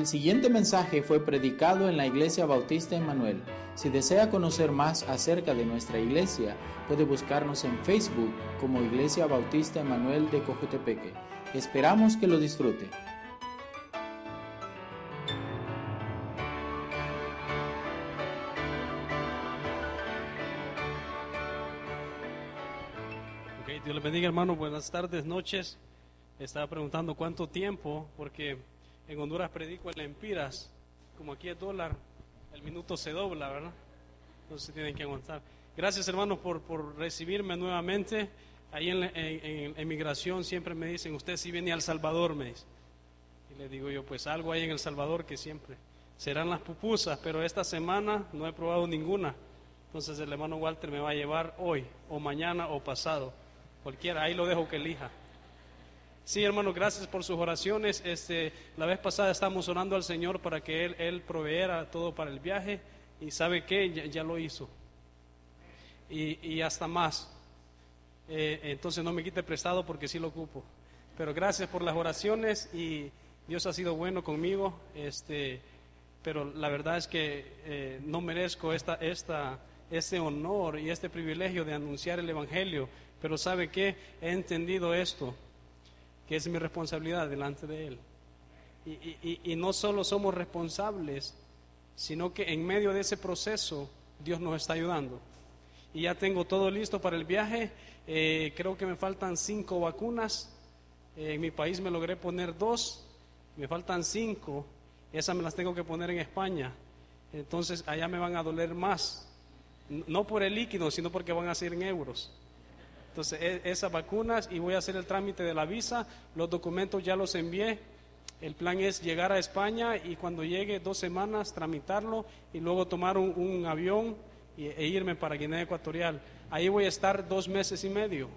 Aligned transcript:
El 0.00 0.06
siguiente 0.06 0.48
mensaje 0.48 1.02
fue 1.02 1.22
predicado 1.22 1.86
en 1.86 1.98
la 1.98 2.06
Iglesia 2.06 2.46
Bautista 2.46 2.96
Emanuel. 2.96 3.42
Si 3.74 3.90
desea 3.90 4.30
conocer 4.30 4.72
más 4.72 5.02
acerca 5.02 5.52
de 5.52 5.66
nuestra 5.66 5.98
iglesia, 5.98 6.56
puede 6.88 7.04
buscarnos 7.04 7.64
en 7.64 7.78
Facebook 7.84 8.32
como 8.62 8.80
Iglesia 8.80 9.26
Bautista 9.26 9.80
Emanuel 9.80 10.30
de 10.30 10.42
Cojutepeque. 10.42 11.12
Esperamos 11.52 12.16
que 12.16 12.26
lo 12.26 12.38
disfrute. 12.38 12.88
Ok, 23.60 23.84
Dios 23.84 23.94
le 23.94 24.00
bendiga 24.00 24.28
hermano, 24.28 24.56
buenas 24.56 24.90
tardes, 24.90 25.26
noches. 25.26 25.76
Estaba 26.38 26.66
preguntando 26.68 27.14
cuánto 27.14 27.46
tiempo, 27.46 28.08
porque 28.16 28.56
en 29.10 29.20
Honduras 29.20 29.50
predico 29.50 29.90
en 29.90 29.96
lempiras, 29.96 30.70
como 31.18 31.32
aquí 31.32 31.48
es 31.48 31.58
dólar, 31.58 31.96
el 32.54 32.62
minuto 32.62 32.96
se 32.96 33.10
dobla, 33.10 33.48
¿verdad? 33.48 33.72
Entonces 34.44 34.72
tienen 34.72 34.94
que 34.94 35.02
aguantar. 35.02 35.42
Gracias 35.76 36.06
hermanos 36.06 36.38
por, 36.38 36.60
por 36.60 36.96
recibirme 36.96 37.56
nuevamente. 37.56 38.30
Ahí 38.70 38.88
en, 38.88 39.02
en, 39.12 40.44
siempre 40.44 40.76
me 40.76 40.86
dicen, 40.86 41.12
usted 41.16 41.36
si 41.36 41.50
viene 41.50 41.72
al 41.72 41.82
Salvador, 41.82 42.36
me 42.36 42.46
dice. 42.46 42.64
Y 43.52 43.58
le 43.58 43.68
digo 43.68 43.90
yo, 43.90 44.04
pues 44.04 44.28
algo 44.28 44.52
hay 44.52 44.62
en 44.62 44.70
El 44.70 44.78
Salvador 44.78 45.24
que 45.24 45.36
siempre 45.36 45.76
serán 46.16 46.48
las 46.48 46.60
pupusas, 46.60 47.18
pero 47.18 47.42
esta 47.42 47.64
semana 47.64 48.28
no 48.32 48.46
he 48.46 48.52
probado 48.52 48.86
ninguna. 48.86 49.34
Entonces 49.86 50.20
el 50.20 50.32
hermano 50.32 50.56
Walter 50.56 50.88
me 50.88 51.00
va 51.00 51.10
a 51.10 51.14
llevar 51.14 51.56
hoy, 51.58 51.84
o 52.08 52.20
mañana, 52.20 52.68
o 52.68 52.78
pasado. 52.78 53.32
Cualquiera, 53.82 54.22
ahí 54.22 54.34
lo 54.34 54.46
dejo 54.46 54.68
que 54.68 54.76
elija. 54.76 55.10
Sí, 56.30 56.44
hermano, 56.44 56.72
gracias 56.72 57.08
por 57.08 57.24
sus 57.24 57.36
oraciones. 57.36 58.00
Este, 58.06 58.52
la 58.76 58.86
vez 58.86 59.00
pasada 59.00 59.32
estábamos 59.32 59.68
orando 59.68 59.96
al 59.96 60.04
Señor 60.04 60.38
para 60.38 60.60
que 60.60 60.84
Él, 60.84 60.94
él 61.00 61.22
proveera 61.22 61.90
todo 61.90 62.14
para 62.14 62.30
el 62.30 62.38
viaje 62.38 62.78
y 63.20 63.32
sabe 63.32 63.64
que 63.64 63.90
ya, 63.90 64.04
ya, 64.06 64.22
lo 64.22 64.38
hizo. 64.38 64.68
Y, 66.08 66.38
y 66.48 66.60
hasta 66.60 66.86
más. 66.86 67.28
Eh, 68.28 68.60
entonces 68.62 69.02
no 69.02 69.12
me 69.12 69.24
quite 69.24 69.42
prestado 69.42 69.84
porque 69.84 70.06
sí 70.06 70.20
lo 70.20 70.28
ocupo. 70.28 70.62
Pero 71.18 71.34
gracias 71.34 71.68
por 71.68 71.82
las 71.82 71.96
oraciones 71.96 72.72
y 72.72 73.10
Dios 73.48 73.66
ha 73.66 73.72
sido 73.72 73.96
bueno 73.96 74.22
conmigo. 74.22 74.78
Este, 74.94 75.60
pero 76.22 76.44
la 76.44 76.68
verdad 76.68 76.96
es 76.96 77.08
que 77.08 77.54
eh, 77.64 78.00
no 78.04 78.20
merezco 78.20 78.72
esta, 78.72 78.94
esta, 78.94 79.58
este 79.90 80.20
honor 80.20 80.78
y 80.78 80.90
este 80.90 81.10
privilegio 81.10 81.64
de 81.64 81.74
anunciar 81.74 82.20
el 82.20 82.30
Evangelio. 82.30 82.88
Pero 83.20 83.36
sabe 83.36 83.68
que 83.68 83.96
he 84.22 84.30
entendido 84.30 84.94
esto 84.94 85.34
que 86.30 86.36
es 86.36 86.46
mi 86.46 86.60
responsabilidad 86.60 87.28
delante 87.28 87.66
de 87.66 87.88
Él. 87.88 87.98
Y, 88.86 88.90
y, 88.90 89.40
y, 89.42 89.56
no 89.56 89.72
solo 89.72 90.04
somos 90.04 90.32
responsables, 90.32 91.34
sino 91.96 92.32
que 92.32 92.52
en 92.52 92.64
medio 92.64 92.92
de 92.92 93.00
ese 93.00 93.16
proceso 93.16 93.90
Dios 94.24 94.38
nos 94.38 94.62
está 94.62 94.74
ayudando. 94.74 95.18
Y 95.92 96.02
ya 96.02 96.14
tengo 96.14 96.44
todo 96.44 96.70
listo 96.70 97.00
para 97.00 97.16
el 97.16 97.24
viaje. 97.24 97.72
Eh, 98.06 98.52
creo 98.56 98.78
que 98.78 98.86
me 98.86 98.94
faltan 98.94 99.36
cinco 99.36 99.80
vacunas. 99.80 100.54
Eh, 101.16 101.34
en 101.34 101.40
mi 101.40 101.50
país 101.50 101.80
me 101.80 101.90
logré 101.90 102.14
poner 102.14 102.56
dos. 102.56 103.04
Me 103.56 103.66
faltan 103.66 104.04
cinco. 104.04 104.64
Esas 105.12 105.34
me 105.34 105.42
las 105.42 105.56
tengo 105.56 105.74
que 105.74 105.82
poner 105.82 106.10
en 106.10 106.20
España. 106.20 106.72
Entonces 107.32 107.82
allá 107.88 108.06
me 108.06 108.20
van 108.20 108.36
a 108.36 108.44
doler 108.44 108.72
más. 108.72 109.28
No 109.88 110.24
por 110.28 110.44
el 110.44 110.54
líquido, 110.54 110.92
sino 110.92 111.10
porque 111.10 111.32
van 111.32 111.48
a 111.48 111.56
ser 111.56 111.74
en 111.74 111.82
euros. 111.82 112.30
Entonces, 113.20 113.38
e, 113.42 113.70
esas 113.70 113.92
vacunas 113.92 114.48
y 114.50 114.60
voy 114.60 114.72
a 114.72 114.78
hacer 114.78 114.96
el 114.96 115.04
trámite 115.04 115.42
de 115.42 115.52
la 115.52 115.66
visa, 115.66 116.06
los 116.34 116.48
documentos 116.48 117.04
ya 117.04 117.16
los 117.16 117.34
envié. 117.34 117.78
El 118.40 118.54
plan 118.54 118.80
es 118.80 119.02
llegar 119.02 119.30
a 119.30 119.38
España 119.38 119.98
y 119.98 120.16
cuando 120.16 120.42
llegue 120.42 120.80
dos 120.80 120.96
semanas 120.96 121.52
tramitarlo 121.52 122.24
y 122.54 122.60
luego 122.60 122.86
tomar 122.86 123.18
un, 123.18 123.34
un 123.36 123.66
avión 123.66 124.16
y, 124.56 124.68
e 124.68 124.86
irme 124.86 125.16
para 125.16 125.34
Guinea 125.34 125.60
Ecuatorial. 125.60 126.18
Ahí 126.50 126.70
voy 126.70 126.86
a 126.86 126.88
estar 126.88 127.28
dos 127.28 127.46
meses 127.46 127.84
y 127.84 127.90
medio. 127.90 128.30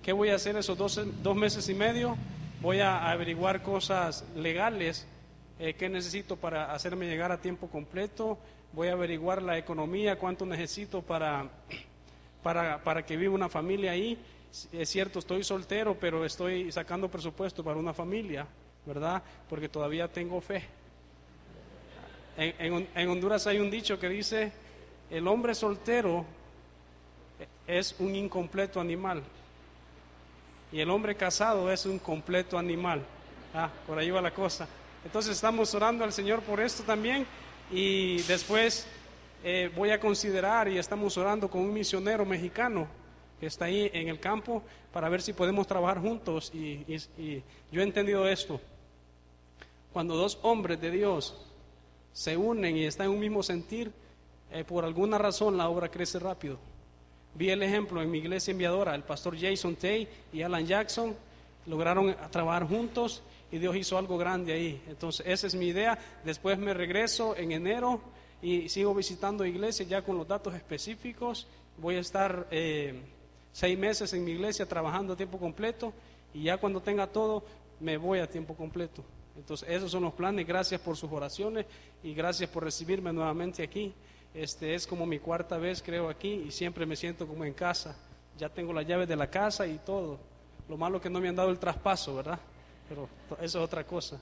¿Qué 0.00 0.12
voy 0.12 0.28
a 0.28 0.36
hacer 0.36 0.56
esos 0.56 0.78
dos, 0.78 1.00
dos 1.20 1.34
meses 1.34 1.68
y 1.68 1.74
medio? 1.74 2.16
Voy 2.62 2.78
a 2.78 3.10
averiguar 3.10 3.64
cosas 3.64 4.24
legales 4.36 5.08
eh, 5.58 5.74
que 5.74 5.88
necesito 5.88 6.36
para 6.36 6.72
hacerme 6.72 7.06
llegar 7.06 7.32
a 7.32 7.40
tiempo 7.40 7.66
completo. 7.66 8.38
Voy 8.74 8.86
a 8.86 8.92
averiguar 8.92 9.42
la 9.42 9.58
economía, 9.58 10.20
cuánto 10.20 10.46
necesito 10.46 11.02
para 11.02 11.50
para, 12.44 12.78
para 12.84 13.04
que 13.04 13.16
viva 13.16 13.34
una 13.34 13.48
familia 13.48 13.90
ahí. 13.90 14.16
Es 14.70 14.88
cierto, 14.88 15.18
estoy 15.18 15.42
soltero, 15.42 15.96
pero 15.98 16.24
estoy 16.24 16.70
sacando 16.70 17.10
presupuesto 17.10 17.64
para 17.64 17.76
una 17.76 17.92
familia, 17.92 18.46
¿verdad? 18.86 19.20
Porque 19.48 19.68
todavía 19.68 20.06
tengo 20.06 20.40
fe. 20.40 20.62
En, 22.36 22.54
en, 22.74 22.88
en, 22.94 23.08
Honduras 23.08 23.46
hay 23.48 23.58
un 23.58 23.70
dicho 23.70 23.98
que 23.98 24.08
dice, 24.08 24.52
el 25.10 25.26
hombre 25.26 25.54
soltero 25.54 26.24
es 27.66 27.96
un 27.98 28.14
incompleto 28.14 28.80
animal 28.80 29.22
y 30.70 30.80
el 30.80 30.90
hombre 30.90 31.14
casado 31.14 31.72
es 31.72 31.86
un 31.86 31.98
completo 31.98 32.58
animal. 32.58 33.02
Ah, 33.54 33.70
por 33.86 33.98
ahí 33.98 34.10
va 34.10 34.20
la 34.20 34.32
cosa. 34.32 34.68
Entonces 35.04 35.32
estamos 35.32 35.74
orando 35.74 36.04
al 36.04 36.12
Señor 36.12 36.42
por 36.42 36.60
esto 36.60 36.82
también 36.82 37.26
y 37.70 38.20
después 38.22 38.86
eh, 39.46 39.70
voy 39.76 39.90
a 39.90 40.00
considerar 40.00 40.68
y 40.68 40.78
estamos 40.78 41.18
orando 41.18 41.50
con 41.50 41.60
un 41.60 41.70
misionero 41.70 42.24
mexicano 42.24 42.88
que 43.38 43.44
está 43.44 43.66
ahí 43.66 43.90
en 43.92 44.08
el 44.08 44.18
campo 44.18 44.62
para 44.90 45.10
ver 45.10 45.20
si 45.20 45.34
podemos 45.34 45.66
trabajar 45.66 46.00
juntos. 46.00 46.50
Y, 46.54 46.82
yo 47.70 47.80
he 47.80 47.84
entendido 47.84 48.26
esto. 48.26 48.58
Cuando 49.92 50.16
dos 50.16 50.38
hombres 50.42 50.80
de 50.80 50.90
Dios 50.90 51.36
se 52.10 52.38
unen 52.38 52.74
y 52.74 52.86
están 52.86 53.08
en 53.08 53.12
un 53.12 53.20
mismo 53.20 53.42
sentir, 53.42 53.92
eh, 54.50 54.64
por 54.64 54.82
alguna 54.82 55.18
razón 55.18 55.58
la 55.58 55.68
obra 55.68 55.90
crece 55.90 56.18
rápido. 56.18 56.58
Vi 57.34 57.50
el 57.50 57.62
ejemplo 57.62 58.00
en 58.00 58.10
mi 58.10 58.18
iglesia 58.18 58.52
enviadora, 58.52 58.94
el 58.94 59.02
pastor 59.02 59.36
Jason 59.38 59.76
Tay 59.76 60.08
y 60.32 60.40
Alan 60.40 60.64
Jackson 60.64 61.14
lograron 61.66 62.16
trabajar 62.30 62.66
juntos 62.66 63.22
y 63.52 63.58
Dios 63.58 63.76
hizo 63.76 63.98
algo 63.98 64.16
grande 64.16 64.54
ahí. 64.54 64.82
Entonces, 64.88 65.26
esa 65.26 65.48
es 65.48 65.54
mi 65.54 65.66
idea. 65.66 65.98
Después 66.24 66.58
me 66.58 66.72
regreso 66.72 67.36
en 67.36 67.52
enero 67.52 68.00
y 68.44 68.68
sigo 68.68 68.94
visitando 68.94 69.46
iglesias 69.46 69.88
ya 69.88 70.02
con 70.02 70.18
los 70.18 70.28
datos 70.28 70.54
específicos. 70.54 71.46
Voy 71.78 71.96
a 71.96 72.00
estar 72.00 72.46
eh, 72.50 73.00
seis 73.52 73.78
meses 73.78 74.12
en 74.12 74.22
mi 74.22 74.32
iglesia 74.32 74.66
trabajando 74.66 75.14
a 75.14 75.16
tiempo 75.16 75.38
completo 75.38 75.94
y 76.34 76.42
ya 76.42 76.58
cuando 76.58 76.82
tenga 76.82 77.06
todo 77.06 77.42
me 77.80 77.96
voy 77.96 78.18
a 78.18 78.28
tiempo 78.28 78.54
completo. 78.54 79.02
Entonces, 79.34 79.66
esos 79.70 79.90
son 79.90 80.02
los 80.02 80.12
planes. 80.12 80.46
Gracias 80.46 80.78
por 80.78 80.94
sus 80.94 81.10
oraciones 81.10 81.64
y 82.02 82.12
gracias 82.12 82.50
por 82.50 82.64
recibirme 82.64 83.14
nuevamente 83.14 83.62
aquí. 83.62 83.94
Este 84.34 84.74
es 84.74 84.86
como 84.86 85.06
mi 85.06 85.20
cuarta 85.20 85.56
vez, 85.56 85.82
creo, 85.82 86.10
aquí 86.10 86.44
y 86.46 86.50
siempre 86.50 86.84
me 86.84 86.96
siento 86.96 87.26
como 87.26 87.46
en 87.46 87.54
casa. 87.54 87.96
Ya 88.36 88.50
tengo 88.50 88.74
las 88.74 88.86
llaves 88.86 89.08
de 89.08 89.16
la 89.16 89.30
casa 89.30 89.66
y 89.66 89.78
todo. 89.78 90.18
Lo 90.68 90.76
malo 90.76 91.00
que 91.00 91.08
no 91.08 91.18
me 91.18 91.30
han 91.30 91.36
dado 91.36 91.48
el 91.48 91.58
traspaso, 91.58 92.16
¿verdad? 92.16 92.38
Pero 92.90 93.08
eso 93.40 93.58
es 93.58 93.64
otra 93.64 93.86
cosa. 93.86 94.20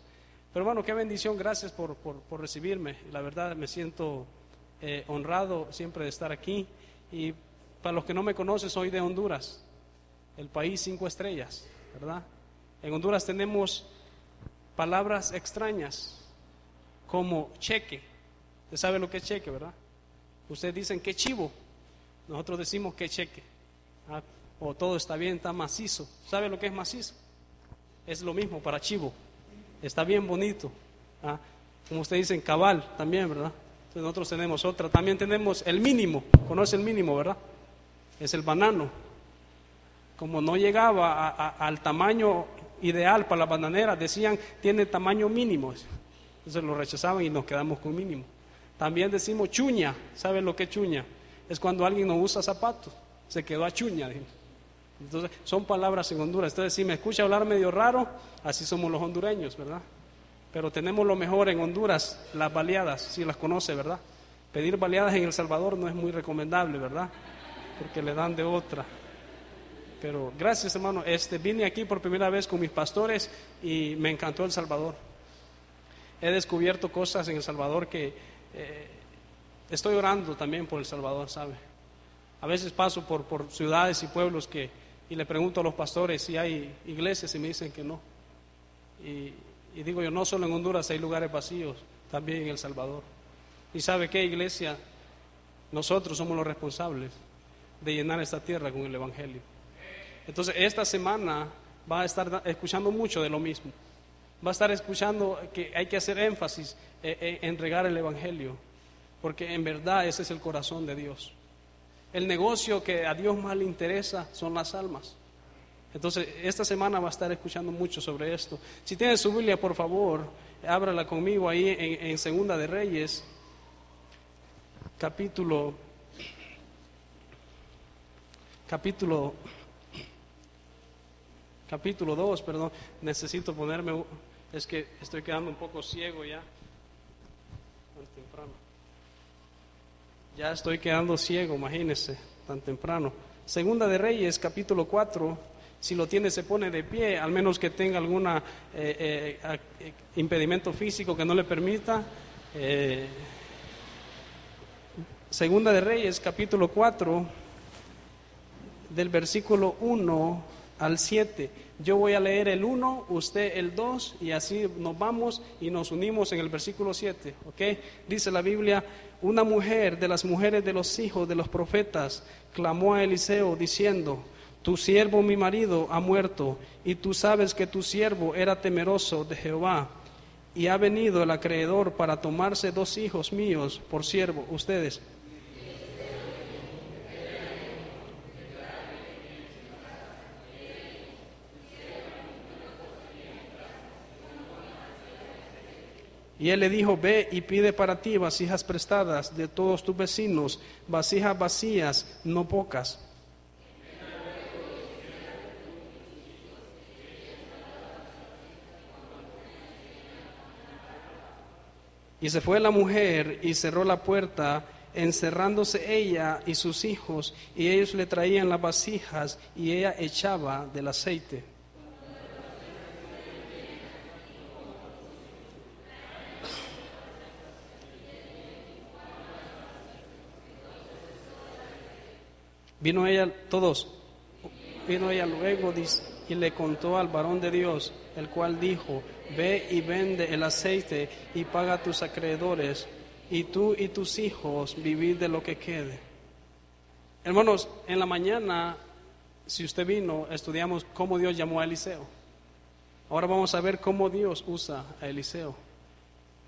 Pero 0.53 0.67
bueno, 0.67 0.83
qué 0.83 0.93
bendición, 0.93 1.37
gracias 1.37 1.73
por, 1.73 1.95
por, 1.95 2.21
por 2.21 2.41
recibirme. 2.41 2.97
La 3.11 3.23
verdad 3.23 3.57
me 3.57 3.67
siento 3.67 4.27
eh, 4.83 5.03
honrado 5.09 5.69
siempre 5.73 6.05
de 6.05 6.11
estar 6.11 6.31
aquí. 6.31 6.67
Y 7.11 7.33
para 7.83 7.95
los 7.95 8.05
que 8.05 8.13
no 8.13 8.23
me 8.23 8.35
conocen, 8.35 8.69
soy 8.69 8.91
de 8.91 9.01
Honduras, 9.01 9.65
el 10.37 10.49
país 10.49 10.83
cinco 10.83 11.07
estrellas, 11.07 11.67
¿verdad? 11.95 12.23
En 12.83 12.93
Honduras 12.93 13.25
tenemos 13.25 13.87
palabras 14.77 15.33
extrañas 15.33 16.21
como 17.07 17.51
cheque. 17.59 18.03
Usted 18.65 18.77
sabe 18.77 18.99
lo 18.99 19.09
que 19.09 19.19
es 19.19 19.25
cheque, 19.25 19.51
¿verdad? 19.51 19.73
Ustedes 20.51 20.75
dicen 20.75 21.01
que 21.01 21.15
chivo, 21.15 21.51
nosotros 22.29 22.59
decimos 22.59 22.95
que 22.95 23.09
cheque. 23.09 23.43
¿ah? 24.11 24.21
O 24.61 24.75
todo 24.75 24.97
está 24.97 25.17
bien, 25.17 25.37
está 25.37 25.53
macizo. 25.53 26.07
¿Sabe 26.29 26.51
lo 26.51 26.59
que 26.59 26.67
es 26.67 26.73
macizo? 26.73 27.15
Es 28.07 28.21
lo 28.21 28.35
mismo 28.35 28.61
para 28.61 28.79
chivo 28.79 29.15
está 29.83 30.05
bien 30.05 30.27
bonito. 30.27 30.71
¿ah? 31.23 31.39
Como 31.89 32.01
ustedes 32.01 32.29
dicen, 32.29 32.41
cabal 32.41 32.85
también, 32.97 33.29
¿verdad? 33.29 33.53
Entonces 33.89 34.03
nosotros 34.03 34.29
tenemos 34.29 34.65
otra. 34.65 34.89
También 34.89 35.19
tenemos 35.19 35.63
el 35.67 35.81
mínimo. 35.81 36.25
¿Conoce 36.49 36.77
el 36.77 36.83
mínimo, 36.83 37.17
verdad? 37.17 37.37
Es 38.19 38.33
el 38.35 38.43
banano. 38.43 38.89
Como 40.17 40.41
no 40.41 40.57
llegaba 40.57 41.29
al 41.59 41.81
tamaño 41.81 42.47
ideal 42.81 43.27
para 43.27 43.41
la 43.41 43.47
bananera, 43.47 43.97
decían, 43.97 44.39
tiene 44.61 44.87
tamaño 44.87 45.29
mínimo. 45.29 45.75
Entonces 46.39 46.63
lo 46.63 46.75
rechazaban 46.75 47.25
y 47.25 47.31
nos 47.31 47.45
quedamos 47.45 47.79
con 47.81 47.95
mínimo. 47.95 48.25
También 48.79 49.11
decimos 49.11 49.51
chuña. 49.51 49.95
¿Saben 50.15 50.45
lo 50.45 50.57
que 50.57 50.65
es 50.65 50.71
chuña? 50.71 51.05
Es 51.49 51.61
cuando 51.61 51.85
alguien 51.85 52.09
no 52.09 52.17
usa 52.17 52.43
zapatos. 52.43 52.93
Se 53.29 53.45
quedó 53.45 53.65
a 53.65 53.71
chuña. 53.71 54.09
Dijimos. 54.09 54.42
Entonces, 55.05 55.31
son 55.45 55.65
palabras 55.65 56.11
en 56.13 56.21
Honduras. 56.21 56.53
Entonces, 56.53 56.73
si 56.73 56.85
me 56.85 56.95
escucha 56.95 57.23
hablar 57.23 57.45
medio 57.45 57.71
raro, 57.71 58.07
así 58.45 58.65
somos 58.65 58.91
los 58.91 59.03
hondureños, 59.03 59.57
¿verdad? 59.57 59.81
Pero 60.53 60.71
tenemos 60.71 61.07
lo 61.07 61.17
mejor 61.17 61.49
en 61.49 61.61
Honduras, 61.61 62.21
las 62.35 62.53
baleadas, 62.53 63.03
si 63.03 63.25
las 63.25 63.37
conoce, 63.37 63.75
¿verdad? 63.75 63.99
Pedir 64.53 64.77
baleadas 64.77 65.15
en 65.15 65.25
El 65.25 65.33
Salvador 65.33 65.79
no 65.79 65.89
es 65.89 65.95
muy 65.95 66.13
recomendable, 66.13 66.79
¿verdad? 66.79 67.09
Porque 67.79 68.03
le 68.03 68.15
dan 68.15 68.37
de 68.37 68.43
otra. 68.43 68.85
Pero 70.01 70.33
gracias, 70.39 70.75
hermano. 70.75 71.03
Este, 71.07 71.39
vine 71.39 71.65
aquí 71.65 71.85
por 71.85 72.01
primera 72.01 72.29
vez 72.29 72.47
con 72.47 72.61
mis 72.61 72.71
pastores 72.71 73.31
y 73.63 73.95
me 73.99 74.11
encantó 74.11 74.45
El 74.45 74.53
Salvador. 74.53 74.95
he 76.21 76.31
descubierto 76.31 76.93
cosas 76.93 77.27
en 77.29 77.37
El 77.37 77.43
Salvador 77.43 77.89
que 77.89 78.13
eh, 78.55 78.89
estoy 79.71 79.95
orando 79.95 80.37
también 80.37 80.67
por 80.67 80.81
El 80.81 80.85
Salvador, 80.85 81.31
¿sabe? 81.31 81.55
A 82.43 82.47
veces 82.47 82.73
paso 82.73 83.07
por, 83.07 83.23
por 83.23 83.51
ciudades 83.51 84.03
y 84.03 84.09
pueblos 84.09 84.47
que, 84.49 84.82
y 85.13 85.15
le 85.15 85.27
pregunto 85.27 85.61
a 85.61 85.63
los 85.63 85.75
pastores 85.75 86.23
si 86.23 86.39
hay 86.39 86.75
iglesias 86.87 87.35
y 87.35 87.39
me 87.39 87.49
dicen 87.49 87.71
que 87.71 87.85
no. 87.85 88.01
Y, 89.05 89.35
digo 89.83 90.03
yo, 90.03 90.11
no 90.11 90.25
solo 90.25 90.47
en 90.47 90.53
Honduras 90.55 90.91
hay 90.91 90.99
lugares 90.99 91.31
vacíos, 91.31 91.77
también 92.11 92.45
en 92.45 92.49
El 92.49 92.57
Salvador. 92.57 93.03
¿Y 93.75 93.83
sabe 93.83 94.09
qué, 94.09 94.25
iglesia? 94.25 94.75
Nosotros 95.71 96.17
somos 96.17 96.35
los 96.35 96.47
responsables 96.47 97.11
de 97.83 97.95
llenar 97.95 98.23
esta 98.23 98.41
tierra 98.41 98.73
con 98.73 98.87
el 98.87 98.95
Evangelio. 98.95 99.43
Entonces, 100.27 100.55
esta 100.57 100.87
semana 100.87 101.47
va 101.91 102.01
a 102.01 102.05
estar 102.07 102.41
escuchando 102.47 102.91
mucho 102.91 103.23
de 103.23 103.29
lo 103.29 103.39
mismo. 103.39 103.71
Va 104.45 104.51
a 104.51 104.53
estar 104.53 104.71
escuchando 104.71 105.39
que 105.53 105.73
hay 105.75 105.89
que 105.89 105.99
hacer 105.99 106.19
énfasis 106.19 106.75
eh, 107.03 107.19
eh, 107.21 107.39
en 107.43 107.59
regar 107.59 107.85
el 107.85 107.99
Evangelio, 107.99 108.57
porque 109.21 109.53
en 109.53 109.63
verdad 109.63 110.07
ese 110.07 110.23
es 110.23 110.31
el 110.31 110.41
corazón 110.41 110.87
de 110.87 110.95
Dios. 110.95 111.35
El 112.13 112.29
negocio 112.29 112.83
que 112.83 113.07
a 113.07 113.15
Dios 113.15 113.37
más 113.37 113.57
le 113.57 113.65
interesa 113.65 114.29
son 114.33 114.55
las 114.55 114.75
almas. 114.75 115.17
Entonces, 115.95 116.29
esta 116.43 116.65
semana 116.65 117.01
va 117.01 117.09
a 117.09 117.11
estar 117.11 117.31
escuchando 117.33 117.71
mucho 117.71 118.01
sobre 118.01 118.33
esto. 118.33 118.59
Si 118.85 118.97
tiene 118.97 119.17
su 119.17 119.33
Biblia, 119.33 119.61
por 119.61 119.75
favor, 119.75 120.27
ábrala 120.67 121.07
conmigo 121.07 121.49
ahí 121.49 121.69
en, 121.69 122.07
en 122.07 122.19
Segunda 122.19 122.57
de 122.57 122.67
Reyes, 122.67 123.25
capítulo, 124.99 125.75
capítulo, 128.69 129.35
capítulo 131.69 132.17
2, 132.17 132.43
perdón, 132.43 132.73
necesito 133.03 133.55
ponerme, 133.55 134.05
es 134.53 134.67
que 134.67 134.89
estoy 135.01 135.23
quedando 135.23 135.51
un 135.51 135.57
poco 135.57 135.83
ciego 135.83 136.25
ya, 136.25 136.41
tan 137.97 138.07
temprano. 138.15 138.53
Ya 140.35 140.51
estoy 140.51 140.79
quedando 140.79 141.19
ciego, 141.19 141.55
imagínense, 141.57 142.17
tan 142.47 142.63
temprano. 142.63 143.13
Segunda 143.45 143.87
de 143.87 143.99
Reyes, 143.99 144.39
capítulo 144.39 144.87
4, 144.87 145.39
si 145.79 145.95
lo 145.95 146.07
tiene 146.07 146.31
se 146.31 146.43
pone 146.43 146.71
de 146.71 146.83
pie, 146.85 147.19
al 147.19 147.31
menos 147.31 147.59
que 147.59 147.69
tenga 147.69 147.99
algún 147.99 148.27
eh, 148.27 148.41
eh, 148.75 149.39
impedimento 150.17 150.73
físico 150.73 151.15
que 151.15 151.27
no 151.27 151.35
le 151.35 151.45
permita. 151.45 152.03
Eh, 152.55 153.07
Segunda 155.29 155.71
de 155.71 155.83
Reyes, 155.83 156.19
capítulo 156.19 156.69
4, 156.69 157.27
del 158.89 159.09
versículo 159.11 159.77
1 159.81 160.45
al 160.79 160.99
7. 160.99 161.51
Yo 161.83 161.97
voy 161.97 162.13
a 162.13 162.21
leer 162.21 162.49
el 162.49 162.65
1, 162.65 163.07
usted 163.09 163.57
el 163.57 163.75
2 163.75 164.17
y 164.21 164.31
así 164.31 164.69
nos 164.79 164.99
vamos 164.99 165.43
y 165.61 165.71
nos 165.71 165.91
unimos 165.91 166.33
en 166.33 166.39
el 166.39 166.49
versículo 166.49 166.95
7. 166.95 167.35
¿Ok? 167.49 167.79
Dice 168.07 168.31
la 168.31 168.43
Biblia, 168.43 168.85
una 169.21 169.43
mujer 169.43 169.99
de 169.99 170.09
las 170.09 170.25
mujeres 170.25 170.65
de 170.65 170.73
los 170.73 170.99
hijos 170.99 171.27
de 171.29 171.35
los 171.35 171.49
profetas 171.49 172.25
clamó 172.53 172.95
a 172.95 173.03
Eliseo 173.03 173.57
diciendo, 173.57 174.23
tu 174.63 174.77
siervo 174.77 175.23
mi 175.23 175.37
marido 175.37 175.89
ha 175.91 175.99
muerto 175.99 176.59
y 176.85 176.95
tú 176.95 177.15
sabes 177.15 177.55
que 177.55 177.67
tu 177.67 177.83
siervo 177.83 178.35
era 178.35 178.61
temeroso 178.61 179.25
de 179.25 179.37
Jehová 179.37 179.89
y 180.55 180.67
ha 180.69 180.77
venido 180.77 181.23
el 181.23 181.31
acreedor 181.31 181.93
para 181.93 182.21
tomarse 182.21 182.71
dos 182.71 182.97
hijos 182.99 183.33
míos 183.33 183.81
por 183.91 184.05
siervo, 184.05 184.47
ustedes. 184.51 185.01
Y 196.43 196.51
él 196.51 196.59
le 196.59 196.69
dijo, 196.69 196.97
ve 196.97 197.29
y 197.31 197.41
pide 197.43 197.73
para 197.73 198.03
ti 198.03 198.17
vasijas 198.17 198.65
prestadas 198.65 199.37
de 199.37 199.47
todos 199.47 199.85
tus 199.85 199.97
vecinos, 199.97 200.61
vasijas 200.89 201.39
vacías, 201.39 202.19
no 202.25 202.49
pocas. 202.49 202.99
Y 212.21 212.29
se 212.29 212.41
fue 212.41 212.59
la 212.59 212.73
mujer 212.73 213.39
y 213.43 213.55
cerró 213.55 213.85
la 213.85 214.03
puerta, 214.03 214.65
encerrándose 214.95 215.97
ella 215.97 216.41
y 216.45 216.57
sus 216.57 216.85
hijos, 216.85 217.37
y 217.55 217.69
ellos 217.69 217.95
le 217.95 218.07
traían 218.07 218.49
las 218.49 218.61
vasijas 218.61 219.39
y 219.55 219.71
ella 219.71 219.95
echaba 219.97 220.67
del 220.75 220.89
aceite. 220.89 221.52
Vino 232.83 233.07
ella, 233.07 233.33
todos, 233.49 233.87
vino 234.89 235.09
ella 235.11 235.25
luego 235.25 235.73
y 236.29 236.35
le 236.35 236.53
contó 236.53 236.99
al 236.99 237.07
varón 237.07 237.41
de 237.41 237.53
Dios, 237.53 237.93
el 238.17 238.29
cual 238.29 238.59
dijo, 238.59 239.05
ve 239.37 239.69
y 239.71 239.81
vende 239.81 240.35
el 240.35 240.43
aceite 240.43 241.09
y 241.33 241.45
paga 241.45 241.75
a 241.75 241.83
tus 241.83 242.03
acreedores, 242.03 242.89
y 243.31 243.45
tú 243.45 243.75
y 243.79 243.89
tus 243.89 244.19
hijos 244.19 244.75
vivid 244.83 245.17
de 245.17 245.29
lo 245.29 245.43
que 245.45 245.57
quede. 245.57 245.99
Hermanos, 247.23 247.69
en 247.87 248.01
la 248.01 248.07
mañana, 248.07 248.77
si 249.47 249.65
usted 249.65 249.87
vino, 249.87 250.27
estudiamos 250.29 250.85
cómo 250.93 251.19
Dios 251.19 251.37
llamó 251.37 251.61
a 251.61 251.65
Eliseo. 251.65 252.05
Ahora 253.09 253.29
vamos 253.29 253.55
a 253.55 253.61
ver 253.61 253.79
cómo 253.79 254.11
Dios 254.11 254.43
usa 254.47 254.85
a 255.01 255.07
Eliseo. 255.07 255.55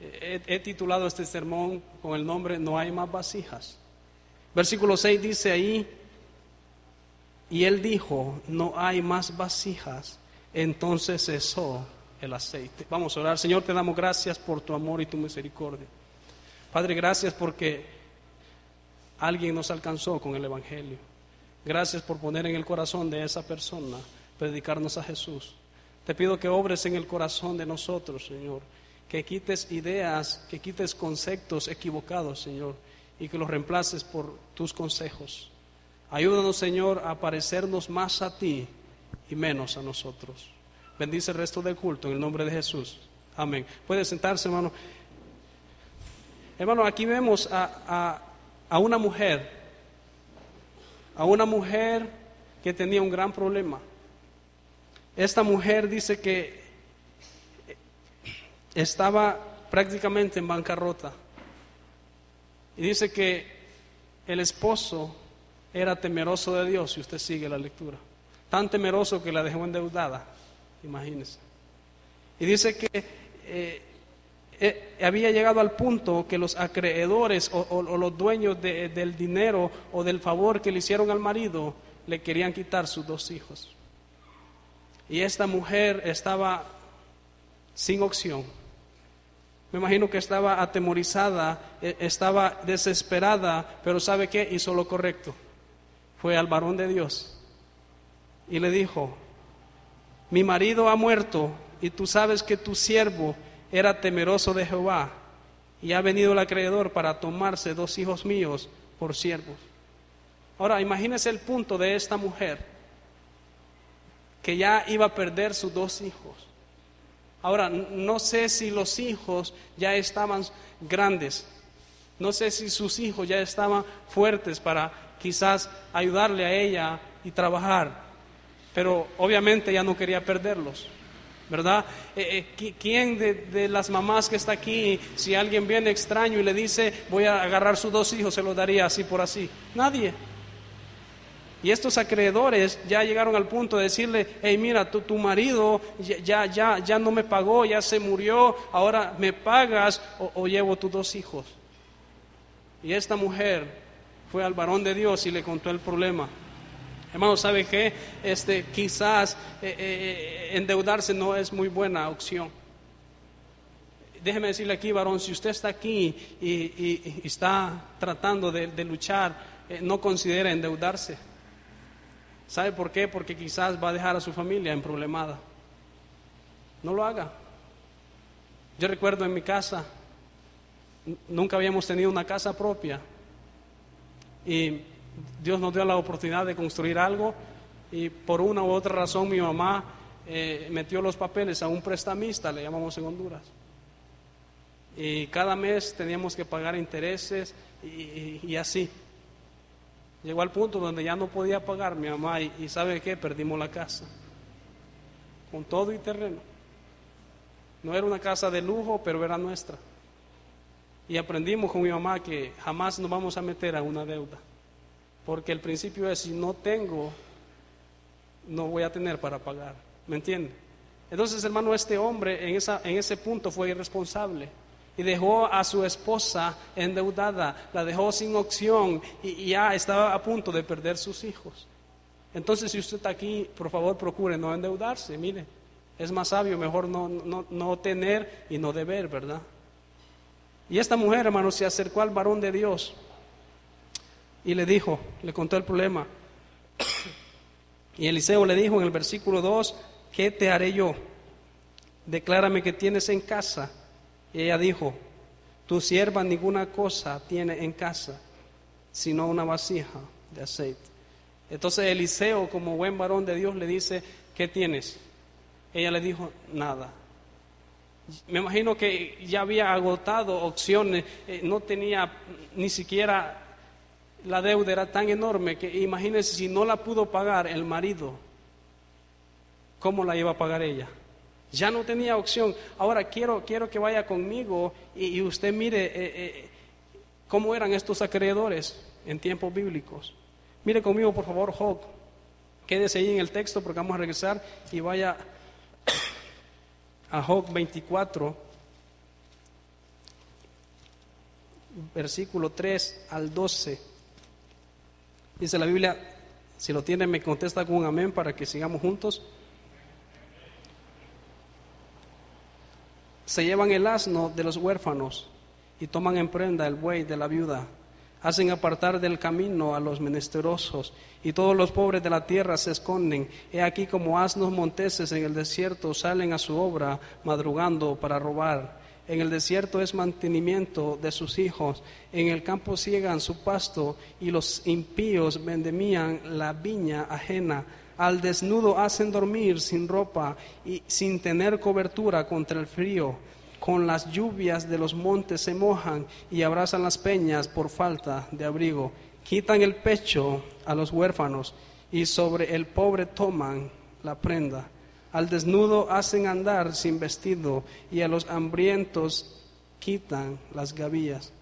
He, 0.00 0.40
he 0.46 0.58
titulado 0.58 1.06
este 1.06 1.24
sermón 1.24 1.80
con 2.02 2.18
el 2.18 2.26
nombre 2.26 2.58
No 2.58 2.76
hay 2.76 2.90
más 2.90 3.10
vasijas. 3.10 3.78
Versículo 4.52 4.96
6 4.96 5.22
dice 5.22 5.52
ahí, 5.52 5.86
y 7.54 7.66
él 7.66 7.80
dijo, 7.80 8.40
no 8.48 8.72
hay 8.76 9.00
más 9.00 9.36
vasijas. 9.36 10.18
Entonces 10.52 11.24
cesó 11.24 11.86
el 12.20 12.32
aceite. 12.32 12.84
Vamos 12.90 13.16
a 13.16 13.20
orar. 13.20 13.38
Señor, 13.38 13.62
te 13.62 13.72
damos 13.72 13.94
gracias 13.94 14.40
por 14.40 14.60
tu 14.60 14.74
amor 14.74 15.00
y 15.00 15.06
tu 15.06 15.16
misericordia. 15.16 15.86
Padre, 16.72 16.96
gracias 16.96 17.32
porque 17.32 17.86
alguien 19.20 19.54
nos 19.54 19.70
alcanzó 19.70 20.18
con 20.18 20.34
el 20.34 20.44
Evangelio. 20.44 20.98
Gracias 21.64 22.02
por 22.02 22.18
poner 22.18 22.44
en 22.44 22.56
el 22.56 22.64
corazón 22.64 23.08
de 23.08 23.22
esa 23.22 23.46
persona 23.46 23.98
predicarnos 24.36 24.98
a 24.98 25.04
Jesús. 25.04 25.54
Te 26.04 26.16
pido 26.16 26.40
que 26.40 26.48
obres 26.48 26.84
en 26.86 26.96
el 26.96 27.06
corazón 27.06 27.56
de 27.56 27.66
nosotros, 27.66 28.26
Señor. 28.26 28.62
Que 29.08 29.24
quites 29.24 29.70
ideas, 29.70 30.44
que 30.50 30.58
quites 30.58 30.92
conceptos 30.92 31.68
equivocados, 31.68 32.40
Señor, 32.40 32.74
y 33.20 33.28
que 33.28 33.38
los 33.38 33.48
reemplaces 33.48 34.02
por 34.02 34.36
tus 34.54 34.72
consejos. 34.72 35.52
Ayúdanos, 36.14 36.56
Señor, 36.56 37.02
a 37.04 37.16
parecernos 37.16 37.90
más 37.90 38.22
a 38.22 38.38
ti 38.38 38.68
y 39.28 39.34
menos 39.34 39.76
a 39.76 39.82
nosotros. 39.82 40.48
Bendice 40.96 41.32
el 41.32 41.38
resto 41.38 41.60
del 41.60 41.74
culto 41.74 42.06
en 42.06 42.14
el 42.14 42.20
nombre 42.20 42.44
de 42.44 42.52
Jesús. 42.52 43.00
Amén. 43.36 43.66
Puede 43.84 44.04
sentarse, 44.04 44.46
hermano. 44.46 44.70
Hermano, 46.56 46.86
aquí 46.86 47.04
vemos 47.04 47.48
a, 47.50 48.22
a 48.70 48.78
una 48.78 48.96
mujer, 48.96 49.50
a 51.16 51.24
una 51.24 51.44
mujer 51.44 52.08
que 52.62 52.72
tenía 52.72 53.02
un 53.02 53.10
gran 53.10 53.32
problema. 53.32 53.80
Esta 55.16 55.42
mujer 55.42 55.88
dice 55.88 56.20
que 56.20 56.62
estaba 58.72 59.36
prácticamente 59.68 60.38
en 60.38 60.46
bancarrota. 60.46 61.12
Y 62.76 62.82
dice 62.82 63.10
que 63.10 63.48
el 64.28 64.38
esposo 64.38 65.16
era 65.74 65.96
temeroso 65.96 66.54
de 66.54 66.70
Dios, 66.70 66.92
si 66.92 67.00
usted 67.00 67.18
sigue 67.18 67.48
la 67.48 67.58
lectura. 67.58 67.98
Tan 68.48 68.70
temeroso 68.70 69.20
que 69.20 69.32
la 69.32 69.42
dejó 69.42 69.64
endeudada, 69.64 70.24
imagínese. 70.84 71.40
Y 72.38 72.46
dice 72.46 72.76
que 72.76 72.88
eh, 73.46 73.82
eh, 74.60 74.94
había 75.02 75.32
llegado 75.32 75.58
al 75.58 75.72
punto 75.72 76.26
que 76.28 76.38
los 76.38 76.56
acreedores 76.56 77.50
o, 77.52 77.82
los 77.82 78.16
dueños 78.16 78.62
del 78.62 79.16
dinero 79.16 79.70
o 79.92 80.04
del 80.04 80.20
favor 80.20 80.62
que 80.62 80.70
le 80.70 80.78
hicieron 80.78 81.10
al 81.10 81.18
marido 81.18 81.74
le 82.06 82.22
querían 82.22 82.52
quitar 82.52 82.86
sus 82.86 83.04
dos 83.04 83.32
hijos. 83.32 83.74
Y 85.08 85.20
esta 85.20 85.48
mujer 85.48 86.02
estaba 86.04 86.64
sin 87.74 88.00
opción. 88.02 88.44
Me 89.72 89.80
imagino 89.80 90.08
que 90.08 90.18
estaba 90.18 90.62
atemorizada, 90.62 91.58
eh, 91.82 91.96
estaba 91.98 92.60
desesperada, 92.64 93.80
pero 93.82 93.98
¿sabe 93.98 94.28
qué? 94.28 94.48
Hizo 94.52 94.72
lo 94.72 94.86
correcto 94.86 95.34
fue 96.24 96.38
al 96.38 96.46
varón 96.46 96.78
de 96.78 96.88
Dios 96.88 97.36
y 98.48 98.58
le 98.58 98.70
dijo, 98.70 99.14
mi 100.30 100.42
marido 100.42 100.88
ha 100.88 100.96
muerto 100.96 101.50
y 101.82 101.90
tú 101.90 102.06
sabes 102.06 102.42
que 102.42 102.56
tu 102.56 102.74
siervo 102.74 103.36
era 103.70 104.00
temeroso 104.00 104.54
de 104.54 104.64
Jehová 104.64 105.12
y 105.82 105.92
ha 105.92 106.00
venido 106.00 106.32
el 106.32 106.38
acreedor 106.38 106.94
para 106.94 107.20
tomarse 107.20 107.74
dos 107.74 107.98
hijos 107.98 108.24
míos 108.24 108.70
por 108.98 109.14
siervos. 109.14 109.56
Ahora, 110.58 110.80
imagínese 110.80 111.28
el 111.28 111.40
punto 111.40 111.76
de 111.76 111.94
esta 111.94 112.16
mujer 112.16 112.64
que 114.42 114.56
ya 114.56 114.82
iba 114.88 115.04
a 115.04 115.14
perder 115.14 115.52
sus 115.52 115.74
dos 115.74 116.00
hijos. 116.00 116.36
Ahora, 117.42 117.68
no 117.68 118.18
sé 118.18 118.48
si 118.48 118.70
los 118.70 118.98
hijos 118.98 119.52
ya 119.76 119.94
estaban 119.94 120.42
grandes, 120.80 121.46
no 122.18 122.32
sé 122.32 122.50
si 122.50 122.70
sus 122.70 122.98
hijos 122.98 123.28
ya 123.28 123.40
estaban 123.40 123.84
fuertes 124.08 124.58
para 124.58 125.04
quizás 125.24 125.70
ayudarle 125.94 126.44
a 126.44 126.52
ella 126.52 127.00
y 127.24 127.30
trabajar, 127.30 127.90
pero 128.74 129.08
obviamente 129.16 129.72
ya 129.72 129.82
no 129.82 129.96
quería 129.96 130.22
perderlos. 130.22 130.86
¿verdad? 131.48 131.84
Eh, 132.14 132.46
eh, 132.58 132.74
¿Quién 132.78 133.18
de, 133.18 133.68
las 133.68 133.88
mamás 133.88 134.28
que 134.28 134.36
está 134.36 134.52
aquí, 134.52 135.00
si 135.14 135.34
alguien 135.34 135.66
viene 135.66 135.90
extraño 135.90 136.38
y 136.38 136.42
le 136.42 136.52
dice, 136.52 136.92
voy 137.08 137.24
a 137.24 137.42
agarrar 137.42 137.78
sus 137.78 137.90
dos 137.90 138.12
hijos, 138.12 138.34
se 138.34 138.42
los 138.42 138.54
daría 138.54 138.84
así 138.84 139.04
por 139.04 139.22
así? 139.22 139.48
Nadie. 139.74 140.12
Y 141.62 141.70
estos 141.70 141.96
acreedores 141.96 142.78
ya 142.86 143.02
llegaron 143.02 143.34
al 143.34 143.48
punto 143.48 143.78
de 143.78 143.84
decirle, 143.84 144.26
hey, 144.42 144.58
mira, 144.58 144.90
tu, 144.90 145.00
tu 145.00 145.16
marido 145.16 145.80
ya, 146.22 146.44
ya, 146.44 146.78
ya 146.80 146.98
no 146.98 147.10
me 147.10 147.24
pagó, 147.24 147.64
ya 147.64 147.80
se 147.80 147.98
murió, 147.98 148.56
ahora 148.72 149.14
me 149.18 149.32
pagas 149.32 150.02
o 150.34 150.46
llevo 150.46 150.76
tus 150.76 150.92
dos 150.92 151.14
hijos. 151.14 151.46
Y 152.82 152.92
esta 152.92 153.16
mujer 153.16 153.83
fue 154.34 154.42
al 154.42 154.52
varón 154.52 154.82
de 154.82 154.94
Dios 154.94 155.24
y 155.26 155.30
le 155.30 155.44
contó 155.44 155.70
el 155.70 155.78
problema. 155.78 156.28
Hermano, 157.12 157.36
¿sabe 157.36 157.64
qué? 157.66 157.92
Este, 158.20 158.64
quizás 158.64 159.34
eh, 159.62 159.68
eh, 159.68 159.76
eh, 159.78 160.56
endeudarse 160.56 161.14
no 161.14 161.36
es 161.36 161.52
muy 161.52 161.68
buena 161.68 162.08
opción. 162.08 162.50
Déjeme 164.24 164.48
decirle 164.48 164.74
aquí, 164.74 164.90
varón, 164.90 165.20
si 165.20 165.30
usted 165.30 165.50
está 165.50 165.68
aquí 165.68 166.16
y, 166.40 167.20
está 167.22 167.80
tratando 168.00 168.50
de, 168.50 168.84
luchar, 168.84 169.36
no 169.82 170.00
considere 170.00 170.50
endeudarse. 170.50 171.16
¿Sabe 172.48 172.72
por 172.72 172.90
qué? 172.90 173.06
Porque 173.06 173.36
quizás 173.36 173.80
va 173.80 173.90
a 173.90 173.92
dejar 173.92 174.16
a 174.16 174.20
su 174.20 174.32
familia 174.32 174.72
en 174.72 174.82
problemada. 174.82 175.38
No 176.82 176.92
lo 176.92 177.04
haga. 177.04 177.30
Yo 178.80 178.88
recuerdo 178.88 179.24
en 179.24 179.32
mi 179.32 179.42
casa, 179.42 179.84
nunca 181.28 181.54
habíamos 181.54 181.86
tenido 181.86 182.10
una 182.10 182.24
casa 182.24 182.52
propia. 182.58 183.00
Y 184.46 184.80
Dios 185.42 185.60
nos 185.60 185.72
dio 185.72 185.84
la 185.84 185.96
oportunidad 185.96 186.46
de 186.46 186.56
construir 186.56 186.98
algo 186.98 187.34
y 187.92 188.10
por 188.10 188.40
una 188.40 188.62
u 188.62 188.70
otra 188.70 188.94
razón 188.94 189.28
mi 189.28 189.40
mamá 189.40 189.84
eh, 190.26 190.68
metió 190.70 191.00
los 191.00 191.16
papeles 191.16 191.62
a 191.62 191.68
un 191.68 191.82
prestamista, 191.82 192.50
le 192.50 192.62
llamamos 192.62 192.96
en 192.98 193.04
Honduras. 193.04 193.42
Y 194.96 195.26
cada 195.28 195.54
mes 195.56 195.94
teníamos 195.94 196.34
que 196.36 196.44
pagar 196.44 196.76
intereses 196.76 197.54
y, 197.82 198.56
así. 198.56 198.88
Llegó 200.22 200.40
al 200.40 200.50
punto 200.50 200.78
donde 200.78 201.04
ya 201.04 201.16
no 201.16 201.26
podía 201.26 201.64
pagar 201.64 201.96
mi 201.96 202.08
mamá 202.08 202.40
y, 202.40 202.50
y 202.58 202.68
¿sabe 202.68 203.00
qué? 203.00 203.16
Perdimos 203.16 203.58
la 203.58 203.70
casa. 203.70 204.06
Con 205.50 205.64
todo 205.64 205.92
y 205.92 205.98
terreno. 205.98 206.38
No 207.82 207.94
era 207.94 208.06
una 208.06 208.18
casa 208.18 208.50
de 208.50 208.62
lujo, 208.62 209.02
pero 209.04 209.24
era 209.24 209.36
nuestra. 209.36 209.76
Y 211.08 211.16
aprendimos 211.16 211.70
con 211.70 211.82
mi 211.82 211.90
mamá 211.90 212.22
que 212.22 212.52
jamás 212.60 212.98
nos 212.98 213.10
vamos 213.10 213.36
a 213.36 213.42
meter 213.42 213.76
a 213.76 213.82
una 213.82 214.04
deuda. 214.04 214.38
Porque 215.26 215.52
el 215.52 215.60
principio 215.60 216.08
es, 216.08 216.20
si 216.20 216.30
no 216.30 216.54
tengo, 216.54 217.12
no 218.48 218.66
voy 218.66 218.82
a 218.82 218.92
tener 218.92 219.18
para 219.18 219.38
pagar. 219.38 219.74
¿Me 220.06 220.16
entiende? 220.16 220.50
Entonces, 221.10 221.42
hermano, 221.44 221.74
este 221.74 221.98
hombre 221.98 222.48
en, 222.48 222.56
esa, 222.56 222.80
en 222.84 222.98
ese 222.98 223.16
punto 223.16 223.50
fue 223.50 223.70
irresponsable 223.70 224.48
y 224.96 225.02
dejó 225.02 225.46
a 225.46 225.64
su 225.64 225.84
esposa 225.84 226.56
endeudada, 226.76 227.68
la 227.72 227.84
dejó 227.84 228.12
sin 228.12 228.34
opción 228.36 229.02
y, 229.22 229.46
ya 229.46 229.74
estaba 229.74 230.14
a 230.14 230.22
punto 230.22 230.52
de 230.52 230.62
perder 230.62 230.96
sus 230.96 231.24
hijos. 231.24 231.66
Entonces, 232.32 232.72
si 232.72 232.78
usted 232.78 232.96
está 232.96 233.10
aquí, 233.10 233.48
por 233.56 233.70
favor, 233.70 233.96
procure 233.96 234.36
no 234.36 234.54
endeudarse. 234.54 235.16
Mire, 235.16 235.44
es 235.98 236.10
más 236.10 236.28
sabio, 236.28 236.58
mejor 236.58 236.88
no, 236.88 237.08
no, 237.08 237.44
no 237.48 237.78
tener 237.78 238.46
y 238.50 238.58
no 238.58 238.72
deber, 238.72 239.08
¿verdad? 239.08 239.40
Y 240.68 240.78
esta 240.78 240.96
mujer, 240.96 241.26
hermano, 241.26 241.50
se 241.50 241.66
acercó 241.66 242.00
al 242.00 242.10
varón 242.10 242.40
de 242.40 242.52
Dios 242.52 242.94
y 244.44 244.54
le 244.54 244.66
dijo, 244.66 244.98
le 245.22 245.32
contó 245.32 245.56
el 245.56 245.64
problema. 245.64 246.06
Y 247.96 248.08
Eliseo 248.08 248.44
le 248.44 248.54
dijo 248.54 248.76
en 248.76 248.82
el 248.82 248.90
versículo 248.90 249.40
2, 249.40 249.74
¿qué 250.12 250.30
te 250.30 250.50
haré 250.50 250.72
yo? 250.72 250.94
Declárame 252.06 252.62
que 252.62 252.72
tienes 252.72 253.08
en 253.08 253.20
casa. 253.20 253.70
Y 254.32 254.42
ella 254.42 254.58
dijo, 254.58 254.94
tu 255.66 255.80
sierva 255.80 256.24
ninguna 256.24 256.66
cosa 256.66 257.22
tiene 257.26 257.64
en 257.64 257.72
casa, 257.72 258.20
sino 258.92 259.28
una 259.28 259.44
vasija 259.44 260.00
de 260.34 260.42
aceite. 260.42 260.94
Entonces 261.50 261.86
Eliseo, 261.86 262.48
como 262.50 262.76
buen 262.76 262.98
varón 262.98 263.24
de 263.24 263.36
Dios, 263.36 263.54
le 263.54 263.66
dice, 263.66 264.02
¿qué 264.34 264.48
tienes? 264.48 264.98
Ella 265.72 265.90
le 265.90 266.00
dijo, 266.00 266.32
nada. 266.52 266.92
Me 268.28 268.40
imagino 268.40 268.76
que 268.76 269.18
ya 269.26 269.40
había 269.40 269.72
agotado 269.72 270.42
opciones, 270.42 271.04
eh, 271.26 271.40
no 271.42 271.60
tenía 271.60 272.12
ni 272.54 272.68
siquiera 272.68 273.44
la 274.26 274.40
deuda 274.40 274.72
era 274.72 274.90
tan 274.90 275.08
enorme 275.08 275.56
que 275.56 275.68
imagínense 275.78 276.34
si 276.34 276.48
no 276.48 276.64
la 276.64 276.76
pudo 276.76 277.06
pagar 277.06 277.46
el 277.46 277.64
marido, 277.64 278.14
¿cómo 279.78 280.04
la 280.04 280.16
iba 280.16 280.30
a 280.30 280.38
pagar 280.38 280.62
ella? 280.62 280.88
Ya 281.52 281.70
no 281.70 281.84
tenía 281.84 282.16
opción. 282.16 282.54
Ahora 282.78 283.04
quiero, 283.04 283.44
quiero 283.44 283.70
que 283.70 283.78
vaya 283.78 284.06
conmigo 284.06 284.72
y, 284.94 285.20
usted 285.22 285.52
mire 285.52 285.84
eh, 285.84 285.92
eh, 285.94 286.48
cómo 287.28 287.54
eran 287.54 287.72
estos 287.72 288.02
acreedores 288.02 288.82
en 289.06 289.20
tiempos 289.20 289.52
bíblicos. 289.54 290.14
Mire 290.64 290.82
conmigo, 290.82 291.12
por 291.12 291.24
favor, 291.24 291.52
Job. 291.52 291.80
Quédese 292.66 292.98
ahí 292.98 293.10
en 293.10 293.20
el 293.20 293.30
texto 293.30 293.62
porque 293.62 293.78
vamos 293.78 293.94
a 293.94 293.98
regresar 293.98 294.42
y 294.72 294.80
vaya 294.80 295.16
a 297.14 297.22
Job 297.22 297.52
24, 297.52 298.36
versículo 301.94 302.50
3 302.50 303.06
al 303.10 303.32
12. 303.32 303.80
Dice 305.38 305.56
la 305.56 305.66
Biblia, 305.66 305.96
si 306.56 306.72
lo 306.72 306.82
tiene 306.82 307.06
me 307.06 307.22
contesta 307.22 307.64
con 307.64 307.76
un 307.76 307.84
amén 307.84 308.10
para 308.10 308.34
que 308.34 308.44
sigamos 308.44 308.80
juntos. 308.80 309.22
Se 313.26 313.44
llevan 313.44 313.70
el 313.70 313.86
asno 313.86 314.32
de 314.34 314.42
los 314.42 314.56
huérfanos 314.56 315.28
y 315.78 315.86
toman 315.86 316.16
en 316.16 316.28
prenda 316.28 316.66
el 316.66 316.74
buey 316.74 317.04
de 317.04 317.16
la 317.16 317.28
viuda. 317.28 317.64
Hacen 318.24 318.50
apartar 318.50 319.00
del 319.00 319.18
camino 319.18 319.76
a 319.76 319.80
los 319.80 320.00
menesterosos 320.00 320.94
y 321.22 321.34
todos 321.34 321.54
los 321.54 321.70
pobres 321.70 322.02
de 322.02 322.08
la 322.08 322.26
tierra 322.26 322.56
se 322.56 322.72
esconden. 322.72 323.28
He 323.52 323.60
aquí 323.62 323.86
como 323.86 324.18
asnos 324.18 324.50
monteses 324.50 325.12
en 325.12 325.24
el 325.24 325.34
desierto 325.34 325.94
salen 325.94 326.32
a 326.32 326.38
su 326.38 326.56
obra 326.56 326.98
madrugando 327.22 327.94
para 327.94 328.18
robar. 328.18 328.80
En 329.06 329.20
el 329.20 329.28
desierto 329.28 329.82
es 329.82 329.92
mantenimiento 329.92 330.98
de 331.00 331.12
sus 331.12 331.38
hijos, 331.38 331.82
en 332.10 332.28
el 332.28 332.42
campo 332.42 332.78
ciegan 332.78 333.20
su 333.20 333.44
pasto 333.44 333.96
y 334.18 334.30
los 334.30 334.66
impíos 334.66 335.44
vendemían 335.44 336.38
la 336.38 336.54
viña 336.54 337.06
ajena. 337.10 337.66
Al 337.98 338.22
desnudo 338.22 338.78
hacen 338.78 339.12
dormir 339.12 339.60
sin 339.60 339.86
ropa 339.86 340.34
y 340.64 340.82
sin 340.86 341.20
tener 341.20 341.60
cobertura 341.60 342.26
contra 342.26 342.58
el 342.58 342.66
frío. 342.66 343.14
Con 343.64 343.86
las 343.86 344.10
lluvias 344.10 344.68
de 344.68 344.76
los 344.76 344.92
montes 344.92 345.40
se 345.40 345.54
mojan 345.54 346.06
y 346.30 346.42
abrazan 346.42 346.82
las 346.82 346.98
peñas 346.98 347.48
por 347.48 347.70
falta 347.70 348.28
de 348.30 348.44
abrigo. 348.44 348.92
Quitan 349.22 349.62
el 349.62 349.76
pecho 349.76 350.42
a 350.66 350.74
los 350.74 350.92
huérfanos 350.92 351.54
y 351.90 352.04
sobre 352.04 352.54
el 352.54 352.66
pobre 352.66 353.06
toman 353.06 353.70
la 354.02 354.16
prenda 354.16 354.68
al 355.14 355.28
desnudo 355.28 355.92
hacen 355.92 356.26
andar 356.26 356.74
sin 356.74 356.98
vestido 356.98 357.62
y 357.92 358.00
a 358.00 358.08
los 358.08 358.28
hambrientos 358.28 359.40
quitan 359.78 360.40
las 360.52 360.74
gavillas. 360.74 361.32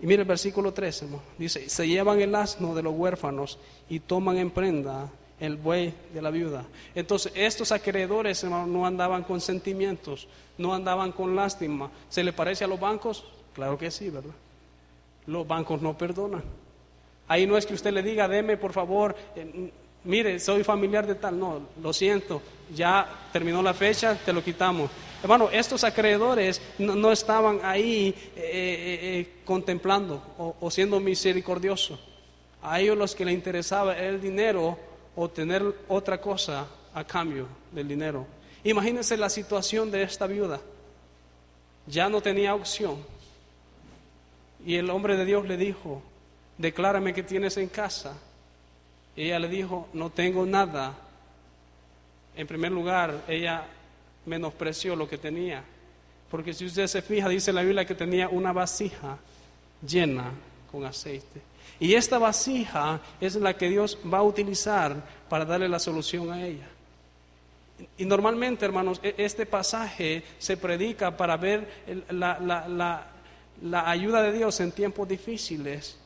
Y 0.00 0.06
mire 0.06 0.22
el 0.22 0.28
versículo 0.28 0.72
13, 0.72 1.08
dice, 1.36 1.68
se 1.68 1.86
llevan 1.86 2.22
el 2.22 2.34
asno 2.34 2.74
de 2.74 2.82
los 2.82 2.94
huérfanos 2.94 3.58
y 3.90 4.00
toman 4.00 4.38
en 4.38 4.50
prenda 4.50 5.10
el 5.42 5.56
buey 5.56 5.92
de 6.14 6.22
la 6.22 6.30
viuda. 6.30 6.64
Entonces, 6.94 7.32
estos 7.34 7.72
acreedores, 7.72 8.44
no 8.44 8.86
andaban 8.86 9.24
con 9.24 9.40
sentimientos, 9.40 10.28
no 10.56 10.72
andaban 10.72 11.10
con 11.10 11.34
lástima. 11.34 11.90
¿Se 12.08 12.22
le 12.22 12.32
parece 12.32 12.64
a 12.64 12.68
los 12.68 12.78
bancos? 12.78 13.24
Claro 13.52 13.76
que 13.76 13.90
sí, 13.90 14.08
¿verdad? 14.08 14.34
Los 15.26 15.46
bancos 15.46 15.82
no 15.82 15.98
perdonan. 15.98 16.44
Ahí 17.26 17.46
no 17.46 17.56
es 17.56 17.66
que 17.66 17.74
usted 17.74 17.92
le 17.92 18.02
diga, 18.02 18.28
deme 18.28 18.56
por 18.56 18.72
favor, 18.72 19.16
eh, 19.34 19.70
mire, 20.04 20.38
soy 20.38 20.62
familiar 20.62 21.06
de 21.06 21.16
tal, 21.16 21.38
no, 21.38 21.60
lo 21.82 21.92
siento, 21.92 22.40
ya 22.74 23.08
terminó 23.32 23.62
la 23.62 23.74
fecha, 23.74 24.16
te 24.24 24.32
lo 24.32 24.44
quitamos. 24.44 24.90
Hermano, 25.22 25.48
estos 25.50 25.82
acreedores 25.84 26.60
no, 26.78 27.10
estaban 27.12 27.60
ahí 27.62 28.14
eh, 28.36 28.36
eh, 28.36 29.28
contemplando 29.44 30.56
o, 30.60 30.70
siendo 30.70 31.00
misericordiosos. 31.00 31.98
A 32.62 32.80
ellos 32.80 32.96
los 32.96 33.14
que 33.14 33.24
les 33.24 33.34
interesaba 33.34 33.96
el 33.96 34.20
dinero 34.20 34.78
o 35.16 35.28
tener 35.28 35.62
otra 35.88 36.20
cosa 36.20 36.66
a 36.94 37.04
cambio 37.04 37.46
del 37.70 37.88
dinero. 37.88 38.26
Imagínense 38.64 39.16
la 39.16 39.28
situación 39.28 39.90
de 39.90 40.02
esta 40.02 40.26
viuda. 40.26 40.60
Ya 41.86 42.08
no 42.08 42.20
tenía 42.20 42.54
opción. 42.54 42.96
Y 44.64 44.76
el 44.76 44.88
hombre 44.90 45.16
de 45.16 45.24
Dios 45.24 45.46
le 45.48 45.56
dijo, 45.56 46.02
declárame 46.58 47.12
que 47.12 47.22
tienes 47.22 47.56
en 47.56 47.68
casa 47.68 48.16
ella 49.16 49.38
le 49.38 49.48
dijo, 49.48 49.88
no 49.92 50.10
tengo 50.10 50.46
nada. 50.46 50.94
En 52.34 52.46
primer 52.46 52.72
lugar, 52.72 53.24
ella 53.28 53.66
menospreció 54.24 54.96
lo 54.96 55.08
que 55.08 55.18
tenía. 55.18 55.62
Porque 56.30 56.54
si 56.54 56.64
usted 56.64 56.86
se 56.86 57.02
fija, 57.02 57.28
dice 57.28 57.52
la 57.52 57.62
Biblia 57.62 57.84
que 57.84 57.94
tenía 57.94 58.28
una 58.28 58.52
vasija 58.52 59.18
llena 59.86 60.30
con 60.72 60.84
aceite. 60.84 61.42
Y 61.78 61.94
esta 61.94 62.18
vasija 62.18 63.00
es 63.20 63.36
la 63.36 63.56
que 63.56 63.68
Dios 63.68 63.98
va 64.12 64.18
a 64.18 64.22
utilizar 64.22 64.96
para 65.28 65.44
darle 65.44 65.68
la 65.68 65.78
solución 65.78 66.32
a 66.32 66.44
ella. 66.44 66.68
Y 67.98 68.04
normalmente, 68.04 68.64
hermanos, 68.64 69.00
e-, 69.02 69.14
este 69.18 69.46
pasaje 69.46 70.24
se 70.38 70.56
predica 70.56 71.16
para 71.16 71.36
ver 71.36 71.68
la, 72.10 72.40
la, 72.40 73.06
la 73.62 73.90
ayuda 73.90 74.22
de 74.22 74.32
Dios 74.32 74.58
en 74.60 74.72
tiempos 74.72 75.08
difíciles 75.08 75.98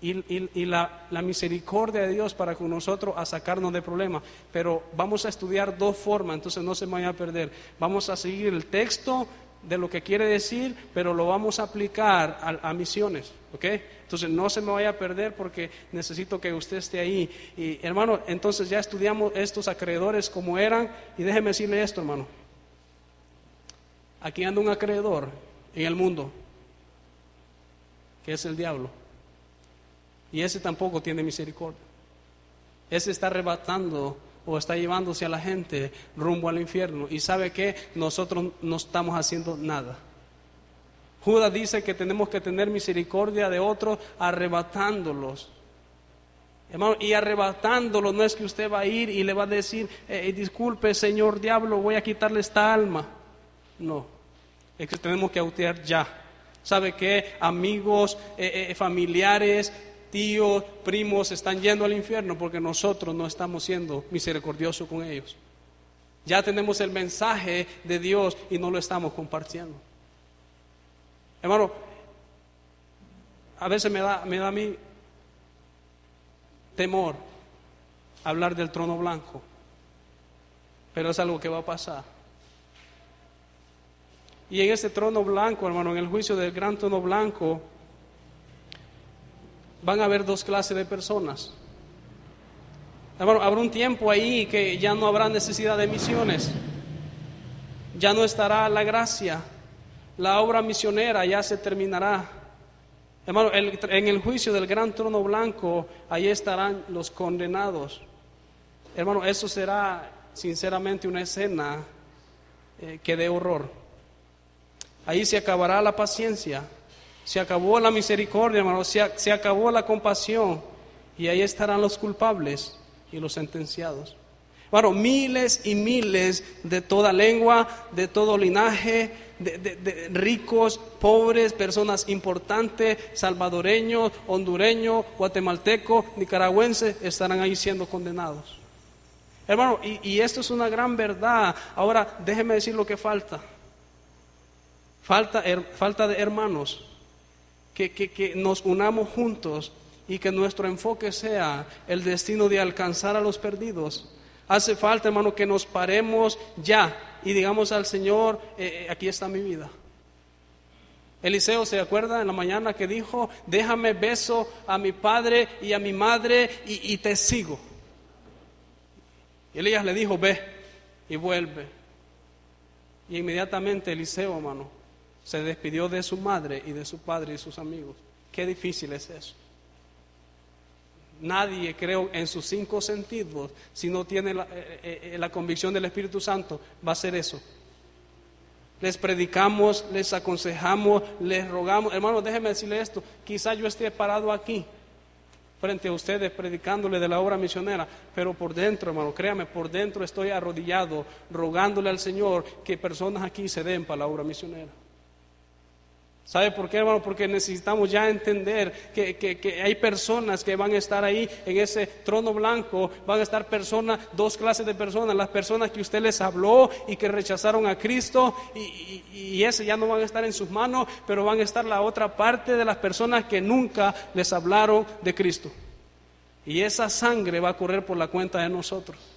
y, 0.00 0.64
la, 0.66 1.08
misericordia 1.22 2.02
de 2.02 2.12
Dios 2.12 2.34
para 2.34 2.54
con 2.54 2.68
nosotros 2.68 3.14
a 3.16 3.24
sacarnos 3.24 3.72
de 3.72 3.82
problemas. 3.82 4.22
Pero 4.52 4.82
vamos 4.96 5.24
a 5.24 5.28
estudiar 5.28 5.76
dos 5.76 5.96
formas, 5.96 6.34
entonces 6.34 6.62
no 6.62 6.74
se 6.74 6.86
me 6.86 6.92
vaya 6.92 7.08
a 7.10 7.12
perder. 7.12 7.50
Vamos 7.78 8.08
a 8.10 8.16
seguir 8.16 8.48
el 8.48 8.66
texto 8.66 9.26
de 9.68 9.78
lo 9.78 9.90
que 9.90 10.02
quiere 10.02 10.26
decir, 10.26 10.76
pero 10.94 11.12
lo 11.12 11.26
vamos 11.26 11.58
a 11.58 11.64
aplicar 11.64 12.38
a, 12.62 12.72
misiones, 12.72 13.32
¿ok? 13.52 13.64
Entonces 14.02 14.30
no 14.30 14.48
se 14.48 14.60
me 14.60 14.70
vaya 14.70 14.90
a 14.90 14.98
perder 14.98 15.34
porque 15.34 15.70
necesito 15.92 16.40
que 16.40 16.52
usted 16.52 16.76
esté 16.76 17.00
ahí. 17.00 17.28
Y 17.56 17.84
hermano, 17.84 18.20
entonces 18.28 18.68
ya 18.68 18.78
estudiamos 18.78 19.32
estos 19.34 19.66
acreedores 19.66 20.30
como 20.30 20.58
eran 20.58 20.90
y 21.18 21.24
déjeme 21.24 21.50
decirle 21.50 21.82
esto, 21.82 22.00
hermano. 22.00 22.26
Aquí 24.20 24.44
anda 24.44 24.60
un 24.60 24.68
acreedor 24.68 25.28
en 25.74 25.86
el 25.86 25.96
mundo, 25.96 26.30
que 28.24 28.32
es 28.32 28.44
el 28.44 28.56
diablo. 28.56 28.90
Y 30.30 30.42
ese 30.42 30.60
tampoco 30.60 31.02
tiene 31.02 31.22
misericordia. 31.22 31.80
Ese 32.88 33.10
está 33.10 33.26
arrebatando 33.26 34.16
o 34.46 34.56
está 34.56 34.76
llevándose 34.76 35.26
a 35.26 35.28
la 35.28 35.40
gente 35.40 35.92
rumbo 36.16 36.48
al 36.48 36.60
infierno. 36.60 37.06
Y 37.10 37.20
sabe 37.20 37.50
que 37.52 37.74
nosotros 37.94 38.52
no 38.62 38.76
estamos 38.76 39.18
haciendo 39.18 39.56
nada. 39.56 39.98
Judas 41.22 41.52
dice 41.52 41.82
que 41.82 41.92
tenemos 41.92 42.28
que 42.28 42.40
tener 42.40 42.70
misericordia 42.70 43.50
de 43.50 43.58
otros 43.58 43.98
arrebatándolos. 44.18 45.50
Hermano, 46.70 46.96
y 47.00 47.12
arrebatándolos 47.12 48.14
no 48.14 48.22
es 48.22 48.34
que 48.34 48.44
usted 48.44 48.70
va 48.70 48.80
a 48.80 48.86
ir 48.86 49.08
y 49.08 49.22
le 49.24 49.32
va 49.32 49.42
a 49.42 49.48
decir, 49.48 49.88
eh, 50.08 50.32
disculpe 50.32 50.94
señor 50.94 51.40
diablo, 51.40 51.78
voy 51.78 51.96
a 51.96 52.02
quitarle 52.02 52.40
esta 52.40 52.72
alma. 52.72 53.06
No, 53.78 54.06
es 54.78 54.88
que 54.88 54.96
tenemos 54.96 55.30
que 55.30 55.38
autear 55.38 55.82
ya. 55.82 56.06
¿Sabe 56.62 56.94
qué? 56.94 57.34
Amigos, 57.38 58.18
eh, 58.36 58.68
eh, 58.70 58.74
familiares, 58.74 59.72
tíos, 60.10 60.64
primos 60.84 61.32
están 61.32 61.60
yendo 61.60 61.84
al 61.84 61.92
infierno 61.92 62.36
porque 62.36 62.60
nosotros 62.60 63.14
no 63.14 63.26
estamos 63.26 63.64
siendo 63.64 64.04
misericordiosos 64.10 64.88
con 64.88 65.02
ellos. 65.04 65.36
Ya 66.24 66.42
tenemos 66.42 66.80
el 66.80 66.90
mensaje 66.90 67.66
de 67.84 67.98
Dios 67.98 68.36
y 68.50 68.58
no 68.58 68.70
lo 68.70 68.78
estamos 68.78 69.12
compartiendo. 69.12 69.74
Hermano, 71.40 71.70
a 73.58 73.68
veces 73.68 73.90
me 73.90 74.00
da, 74.00 74.24
me 74.24 74.38
da 74.38 74.48
a 74.48 74.52
mí 74.52 74.76
temor 76.74 77.14
hablar 78.24 78.56
del 78.56 78.70
trono 78.70 78.98
blanco, 78.98 79.40
pero 80.92 81.10
es 81.10 81.18
algo 81.18 81.38
que 81.38 81.48
va 81.48 81.58
a 81.58 81.64
pasar. 81.64 82.02
Y 84.50 84.60
en 84.60 84.72
ese 84.72 84.90
trono 84.90 85.24
blanco, 85.24 85.66
hermano, 85.66 85.92
en 85.92 85.98
el 85.98 86.06
juicio 86.06 86.36
del 86.36 86.52
gran 86.52 86.76
trono 86.76 87.00
blanco, 87.00 87.60
van 89.86 90.00
a 90.00 90.04
haber 90.06 90.24
dos 90.24 90.42
clases 90.42 90.76
de 90.76 90.84
personas. 90.84 91.52
habrá 93.20 93.48
un 93.48 93.70
tiempo 93.70 94.10
ahí 94.10 94.46
que 94.46 94.76
ya 94.78 94.96
no 94.96 95.06
habrá 95.06 95.28
necesidad 95.28 95.78
de 95.78 95.86
misiones, 95.86 96.50
ya 97.96 98.12
no 98.12 98.24
estará 98.24 98.68
la 98.68 98.82
gracia, 98.82 99.40
la 100.18 100.40
obra 100.40 100.60
misionera 100.60 101.24
ya 101.24 101.40
se 101.40 101.56
terminará. 101.56 102.28
Hermano, 103.24 103.50
en 103.52 104.08
el 104.08 104.20
juicio 104.20 104.52
del 104.52 104.66
gran 104.66 104.92
trono 104.92 105.22
blanco, 105.22 105.86
ahí 106.10 106.26
estarán 106.26 106.84
los 106.88 107.12
condenados. 107.12 108.00
Hermano, 108.96 109.24
eso 109.24 109.46
será 109.46 110.10
sinceramente 110.34 111.06
una 111.06 111.22
escena 111.22 111.84
eh, 112.80 112.98
que 113.04 113.16
dé 113.16 113.28
horror. 113.28 113.70
Ahí 115.06 115.24
se 115.24 115.36
acabará 115.36 115.80
la 115.80 115.94
paciencia, 115.94 116.64
se 117.26 117.40
acabó 117.40 117.80
la 117.80 117.90
misericordia, 117.90 118.60
hermano, 118.60 118.84
se, 118.84 119.32
acabó 119.32 119.72
la 119.72 119.84
compasión. 119.84 120.62
Y 121.18 121.26
ahí 121.26 121.42
estarán 121.42 121.80
los 121.80 121.98
culpables 121.98 122.78
y 123.10 123.18
los 123.18 123.32
sentenciados. 123.32 124.14
Bueno, 124.70 124.92
miles 124.92 125.62
y 125.64 125.74
miles 125.74 126.44
de 126.62 126.80
toda 126.82 127.12
lengua, 127.12 127.66
de 127.90 128.06
todo 128.06 128.38
linaje, 128.38 129.10
de, 129.40 130.08
ricos, 130.12 130.78
pobres, 131.00 131.52
personas 131.52 132.08
importantes, 132.08 132.96
salvadoreños, 133.14 134.12
hondureños, 134.28 135.04
guatemaltecos, 135.18 136.04
nicaragüenses, 136.16 137.02
estarán 137.02 137.40
ahí 137.40 137.56
siendo 137.56 137.86
condenados. 137.86 138.56
Hermano, 139.48 139.80
y, 139.82 140.20
esto 140.20 140.42
es 140.42 140.50
una 140.52 140.68
gran 140.68 140.96
verdad. 140.96 141.56
Ahora, 141.74 142.18
déjeme 142.24 142.54
decir 142.54 142.76
lo 142.76 142.86
que 142.86 142.96
falta. 142.96 143.40
Falta, 145.02 145.42
falta 145.76 146.06
de 146.06 146.18
hermanos 146.18 146.92
que, 147.76 148.32
nos 148.34 148.62
unamos 148.64 149.10
juntos 149.10 149.72
y 150.08 150.18
que 150.18 150.32
nuestro 150.32 150.66
enfoque 150.66 151.12
sea 151.12 151.66
el 151.86 152.02
destino 152.02 152.48
de 152.48 152.58
alcanzar 152.58 153.16
a 153.16 153.20
los 153.20 153.36
perdidos. 153.36 154.08
Hace 154.48 154.76
falta, 154.76 155.08
hermano, 155.08 155.34
que 155.34 155.44
nos 155.44 155.66
paremos 155.66 156.38
ya 156.56 157.18
y 157.22 157.32
digamos 157.32 157.72
al 157.72 157.84
Señor, 157.84 158.40
eh, 158.56 158.86
eh, 158.86 158.90
aquí 158.90 159.08
está 159.08 159.28
mi 159.28 159.40
vida. 159.40 159.70
Eliseo 161.22 161.66
se 161.66 161.80
acuerda 161.80 162.20
en 162.20 162.28
la 162.28 162.32
mañana 162.32 162.72
que 162.72 162.86
dijo, 162.86 163.28
déjame 163.46 163.92
beso 163.92 164.50
a 164.66 164.78
mi 164.78 164.92
padre 164.92 165.48
y 165.60 165.72
a 165.72 165.78
mi 165.78 165.92
madre 165.92 166.48
y, 166.66 166.92
y 166.92 166.98
te 166.98 167.16
sigo. 167.16 167.58
Y 169.52 169.58
Elías 169.58 169.84
le 169.84 169.92
dijo, 169.92 170.16
ve 170.16 170.40
y 171.08 171.16
vuelve. 171.16 171.66
Y 173.08 173.18
inmediatamente 173.18 173.92
Eliseo, 173.92 174.36
hermano, 174.36 174.75
se 175.26 175.42
despidió 175.42 175.88
de 175.88 176.04
su 176.04 176.16
madre 176.18 176.62
y 176.64 176.70
de 176.70 176.84
su 176.84 176.98
padre 176.98 177.34
y 177.34 177.38
sus 177.38 177.58
amigos. 177.58 177.96
Qué 178.30 178.46
difícil 178.46 178.92
es 178.92 179.10
eso. 179.10 179.34
Nadie, 181.20 181.74
creo, 181.74 182.10
en 182.12 182.28
sus 182.28 182.46
cinco 182.46 182.80
sentidos, 182.80 183.50
si 183.72 183.90
no 183.90 184.04
tiene 184.04 184.32
la, 184.32 184.44
eh, 184.44 184.78
eh, 184.84 185.18
eh, 185.20 185.30
convicción 185.30 185.74
del 185.74 185.84
Espíritu 185.84 186.20
Santo, 186.20 186.60
va 186.86 186.90
a 186.90 186.92
hacer 186.92 187.16
eso. 187.16 187.42
Les 188.80 188.96
predicamos, 188.96 189.84
les 189.92 190.12
aconsejamos, 190.12 191.02
les 191.18 191.48
rogamos. 191.48 191.92
Hermano, 191.92 192.22
déjeme 192.22 192.50
decirle 192.50 192.80
esto. 192.80 193.02
Quizá 193.24 193.52
yo 193.54 193.66
esté 193.66 193.90
parado 193.90 194.30
aquí 194.30 194.64
frente 195.60 195.88
a 195.88 195.92
ustedes 195.92 196.30
predicándole 196.30 197.00
de 197.00 197.08
la 197.08 197.18
obra 197.18 197.36
misionera, 197.36 197.88
pero 198.14 198.32
por 198.32 198.54
dentro, 198.54 198.90
hermano, 198.92 199.12
créame, 199.12 199.44
por 199.46 199.68
dentro 199.68 200.04
estoy 200.04 200.30
arrodillado 200.30 201.04
rogándole 201.32 201.90
al 201.90 201.98
Señor 201.98 202.44
que 202.62 202.78
personas 202.78 203.24
aquí 203.24 203.48
se 203.48 203.64
den 203.64 203.84
para 203.84 203.98
la 203.98 204.06
obra 204.06 204.22
misionera. 204.22 204.85
¿Sabe 206.26 206.50
por 206.50 206.68
qué, 206.68 206.78
hermano? 206.78 207.00
Porque 207.00 207.28
necesitamos 207.28 207.88
ya 207.88 208.08
entender 208.08 208.90
que, 208.92 209.60
hay 209.62 209.76
personas 209.76 210.42
que 210.42 210.56
van 210.56 210.72
a 210.72 210.76
estar 210.76 211.04
ahí 211.04 211.30
en 211.46 211.56
ese 211.56 211.86
trono 211.86 212.34
blanco, 212.34 212.90
van 213.06 213.20
a 213.20 213.22
estar 213.22 213.46
personas, 213.46 214.00
dos 214.12 214.36
clases 214.36 214.66
de 214.66 214.74
personas, 214.74 215.14
las 215.14 215.28
personas 215.28 215.70
que 215.70 215.80
usted 215.80 216.02
les 216.02 216.20
habló 216.20 216.68
y 216.88 216.96
que 216.96 217.06
rechazaron 217.06 217.64
a 217.68 217.78
Cristo 217.78 218.34
y, 218.56 219.04
y 219.12 219.44
ese 219.44 219.64
ya 219.64 219.76
no 219.76 219.86
van 219.86 220.00
a 220.00 220.04
estar 220.04 220.24
en 220.24 220.32
sus 220.32 220.50
manos, 220.50 220.88
pero 221.06 221.24
van 221.24 221.38
a 221.38 221.44
estar 221.44 221.64
la 221.64 221.80
otra 221.80 222.16
parte 222.16 222.56
de 222.56 222.64
las 222.64 222.78
personas 222.78 223.26
que 223.26 223.40
nunca 223.40 223.94
les 224.12 224.32
hablaron 224.32 224.84
de 225.02 225.14
Cristo. 225.14 225.52
Y 226.44 226.60
esa 226.60 226.90
sangre 226.90 227.38
va 227.38 227.50
a 227.50 227.56
correr 227.56 227.86
por 227.86 227.96
la 227.96 228.08
cuenta 228.08 228.40
de 228.40 228.48
nosotros. 228.48 229.15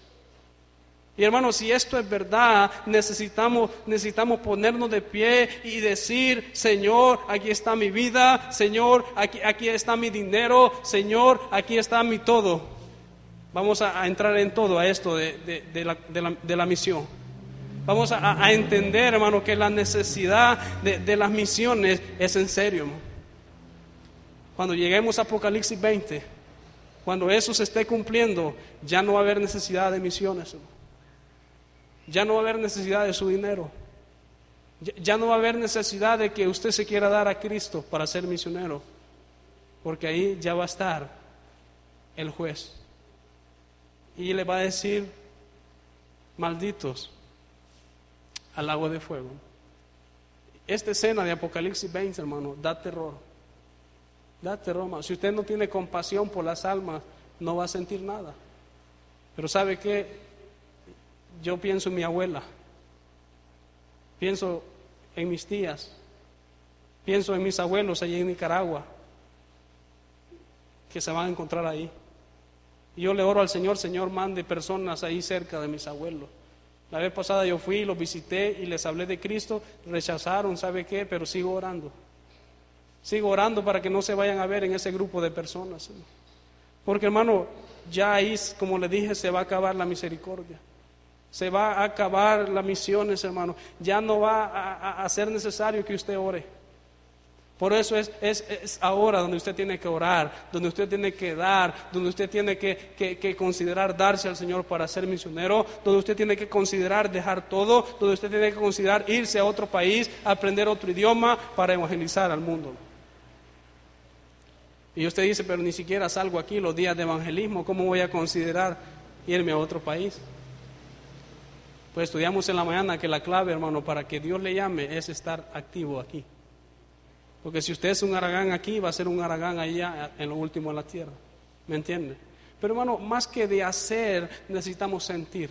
Y 1.20 1.26
hermanos, 1.26 1.58
si 1.58 1.70
esto 1.70 2.00
es 2.00 2.10
verdad, 2.10 2.72
necesitamos, 2.86 3.72
necesitamos 3.86 4.40
ponernos 4.40 4.90
de 4.90 5.02
pie 5.02 5.50
y 5.66 5.82
decir, 5.82 6.50
Señor, 6.54 7.20
aquí 7.28 7.52
está 7.52 7.76
mi 7.76 7.92
vida, 7.92 8.50
Señor, 8.54 9.04
aquí, 9.18 9.42
aquí 9.44 9.68
está 9.68 9.98
mi 9.98 10.10
dinero, 10.10 10.72
Señor, 10.82 11.42
aquí 11.52 11.78
está 11.78 12.02
mi 12.04 12.20
todo. 12.20 12.62
Vamos 13.52 13.82
a, 13.82 14.08
entrar 14.08 14.38
en 14.38 14.54
todo 14.54 14.80
a 14.80 14.88
esto 14.88 15.18
de, 15.18 15.98
la, 16.48 16.66
misión. 16.66 17.06
Vamos 17.86 18.14
a, 18.14 18.54
entender, 18.54 19.14
hermano, 19.14 19.44
que 19.44 19.58
la 19.58 19.70
necesidad 19.70 20.58
de, 20.82 21.18
las 21.18 21.30
misiones 21.30 22.02
es 22.18 22.34
en 22.38 22.48
serio. 22.48 22.88
Cuando 24.56 24.74
lleguemos 24.74 25.20
a 25.20 25.24
Apocalipsis 25.24 25.82
20, 25.82 26.24
cuando 27.04 27.30
eso 27.30 27.54
se 27.54 27.64
esté 27.64 27.86
cumpliendo, 27.86 28.56
ya 28.82 29.02
no 29.02 29.14
va 29.14 29.20
a 29.20 29.24
haber 29.24 29.42
necesidad 29.42 29.92
de 29.92 30.00
misiones. 30.00 30.56
Ya 32.10 32.26
no 32.26 32.34
va 32.34 32.40
a 32.40 32.44
haber 32.44 32.60
necesidad 32.60 33.06
de 33.06 33.14
su 33.14 33.28
dinero. 33.28 33.70
Ya, 35.02 35.18
no 35.18 35.28
va 35.28 35.36
a 35.36 35.38
haber 35.38 35.56
necesidad 35.56 36.18
de 36.18 36.32
que 36.32 36.48
usted 36.48 36.72
se 36.72 36.86
quiera 36.86 37.10
dar 37.10 37.28
a 37.28 37.40
Cristo 37.40 37.82
para 37.82 38.08
ser 38.08 38.24
misionero. 38.24 38.82
Porque 39.84 40.08
ahí 40.08 40.38
ya 40.40 40.54
va 40.54 40.64
a 40.64 40.66
estar 40.66 41.10
el 42.16 42.30
juez. 42.30 42.74
Y 44.18 44.34
le 44.34 44.44
va 44.44 44.58
a 44.58 44.62
decir, 44.62 45.10
malditos, 46.38 47.10
al 48.56 48.68
lago 48.68 48.90
de 48.90 49.00
fuego. 49.00 49.30
Esta 50.66 50.92
escena 50.92 51.24
de 51.24 51.32
Apocalipsis 51.32 51.92
20, 51.92 52.22
hermano, 52.22 52.56
da 52.62 52.80
terror. 52.82 53.14
Da 54.42 54.56
terror, 54.56 54.84
hermano. 54.84 55.04
Si 55.04 55.14
usted 55.14 55.32
no 55.32 55.44
tiene 55.44 55.68
compasión 55.68 56.30
por 56.30 56.46
las 56.46 56.64
almas, 56.64 57.02
no 57.40 57.56
va 57.58 57.66
a 57.66 57.68
sentir 57.68 58.02
nada. 58.02 58.34
Pero 59.36 59.48
¿sabe 59.48 59.78
qué? 59.78 60.29
Yo 61.42 61.58
pienso 61.58 61.90
en 61.90 61.96
mi 61.96 62.04
abuela. 62.04 62.44
Pienso 64.20 64.64
en 65.16 65.30
mis 65.30 65.46
tías. 65.46 65.92
Pienso 67.06 67.34
en 67.34 67.42
mis 67.42 67.60
abuelos 67.60 68.04
allí 68.04 68.20
en 68.20 68.28
Nicaragua, 68.28 68.86
que 70.92 71.02
se 71.02 71.12
van 71.12 71.26
a 71.26 71.30
encontrar 71.30 71.66
ahí. 71.66 71.90
Y 72.96 73.02
yo 73.02 73.14
le 73.14 73.24
oro 73.24 73.42
al 73.42 73.50
Señor, 73.50 73.78
Señor, 73.78 74.10
mande 74.10 74.44
personas 74.44 75.04
ahí 75.04 75.22
cerca 75.22 75.60
de 75.60 75.68
mis 75.68 75.88
abuelos. 75.88 76.30
La 76.92 77.00
vez 77.00 77.12
pasada 77.12 77.46
yo 77.46 77.58
fui, 77.58 77.86
los 77.86 77.98
visité 77.98 78.58
y 78.62 78.66
les 78.66 78.86
hablé 78.86 79.06
de 79.06 79.20
Cristo, 79.20 79.62
rechazaron, 79.86 80.58
¿sabe 80.58 80.86
qué? 80.86 81.06
Pero 81.06 81.26
sigo 81.26 81.54
orando. 81.54 81.92
Sigo 83.02 83.30
orando 83.30 83.64
para 83.64 83.82
que 83.82 83.90
no 83.90 84.02
se 84.02 84.14
vayan 84.14 84.40
a 84.40 84.46
ver 84.46 84.66
en 84.66 84.74
ese 84.74 84.92
grupo 84.92 85.22
de 85.22 85.32
personas. 85.32 85.90
Porque 86.84 87.06
hermano, 87.06 87.48
ya 87.90 88.14
ahí, 88.14 88.36
como 88.58 88.78
le 88.78 88.90
dije, 88.90 89.16
se 89.16 89.30
va 89.30 89.40
a 89.40 89.44
acabar 89.44 89.76
la 89.76 89.86
misericordia. 89.86 90.60
Se 91.32 91.50
va 91.50 91.74
a 91.74 91.84
acabar 91.84 92.50
las 92.50 92.66
misiones, 92.66 93.24
hermano. 93.24 93.56
Ya 93.80 94.02
no 94.02 94.22
va 94.22 95.04
a, 95.04 95.10
ser 95.10 95.30
necesario 95.30 95.86
que 95.86 95.94
usted 95.94 96.18
ore. 96.18 96.60
Por 97.60 97.74
eso 97.74 97.98
es, 97.98 98.10
es, 98.22 98.80
ahora 98.80 99.20
donde 99.20 99.36
usted 99.36 99.54
tiene 99.54 99.78
que 99.78 99.88
orar, 99.90 100.48
donde 100.50 100.70
usted 100.70 100.88
tiene 100.88 101.14
que 101.14 101.36
dar, 101.36 101.90
donde 101.92 102.08
usted 102.08 102.30
tiene 102.30 102.58
que, 102.58 103.36
considerar 103.38 103.96
darse 103.96 104.30
al 104.30 104.38
Señor 104.38 104.64
para 104.64 104.88
ser 104.88 105.06
misionero, 105.06 105.66
donde 105.84 106.00
usted 106.00 106.16
tiene 106.16 106.38
que 106.38 106.48
considerar 106.48 107.12
dejar 107.12 107.50
todo, 107.50 107.86
donde 108.00 108.14
usted 108.14 108.30
tiene 108.30 108.50
que 108.52 108.56
considerar 108.56 109.04
irse 109.10 109.40
a 109.40 109.46
otro 109.46 109.68
país, 109.68 110.10
aprender 110.24 110.70
otro 110.70 110.90
idioma 110.90 111.38
para 111.56 111.74
evangelizar 111.74 112.32
al 112.32 112.40
mundo. 112.40 112.74
Y 114.96 115.06
usted 115.06 115.24
dice, 115.24 115.44
pero 115.44 115.62
ni 115.62 115.74
siquiera 115.74 116.08
salgo 116.08 116.40
aquí 116.40 116.62
los 116.62 116.76
días 116.76 116.96
de 116.96 117.04
evangelismo, 117.04 117.66
¿cómo 117.66 117.84
voy 117.84 118.00
a 118.00 118.10
considerar 118.10 118.78
irme 119.28 119.52
a 119.52 119.58
otro 119.58 119.82
país? 119.82 120.18
Pues 122.00 122.12
estudiamos 122.12 122.48
en 122.48 122.56
la 122.56 122.64
mañana 122.64 122.98
que 122.98 123.10
la 123.10 123.20
clave, 123.20 123.52
hermano, 123.52 123.84
para 123.84 124.08
que 124.08 124.22
Dios 124.22 124.40
le 124.42 124.54
llame 124.54 124.98
es 124.98 125.10
estar 125.10 125.52
activo 125.54 126.00
aquí. 126.00 126.24
Porque 127.44 127.62
si 127.62 127.74
usted 127.74 127.90
es 127.90 128.02
un 128.04 128.16
aragán 128.16 128.54
aquí, 128.54 128.80
va 128.80 128.88
a 128.88 128.94
ser 128.94 129.10
un 129.10 129.20
aragán 129.20 129.60
allá 129.60 130.12
en 130.18 130.30
lo 130.30 130.36
último 130.36 130.70
en 130.70 130.78
la 130.78 130.84
tierra. 130.84 131.12
¿Me 131.68 131.76
entiende? 131.76 132.16
Pero 132.62 132.74
hermano, 132.74 133.00
más 133.00 133.28
que 133.28 133.50
de 133.50 133.62
hacer, 133.66 134.30
necesitamos 134.48 135.04
sentir. 135.04 135.50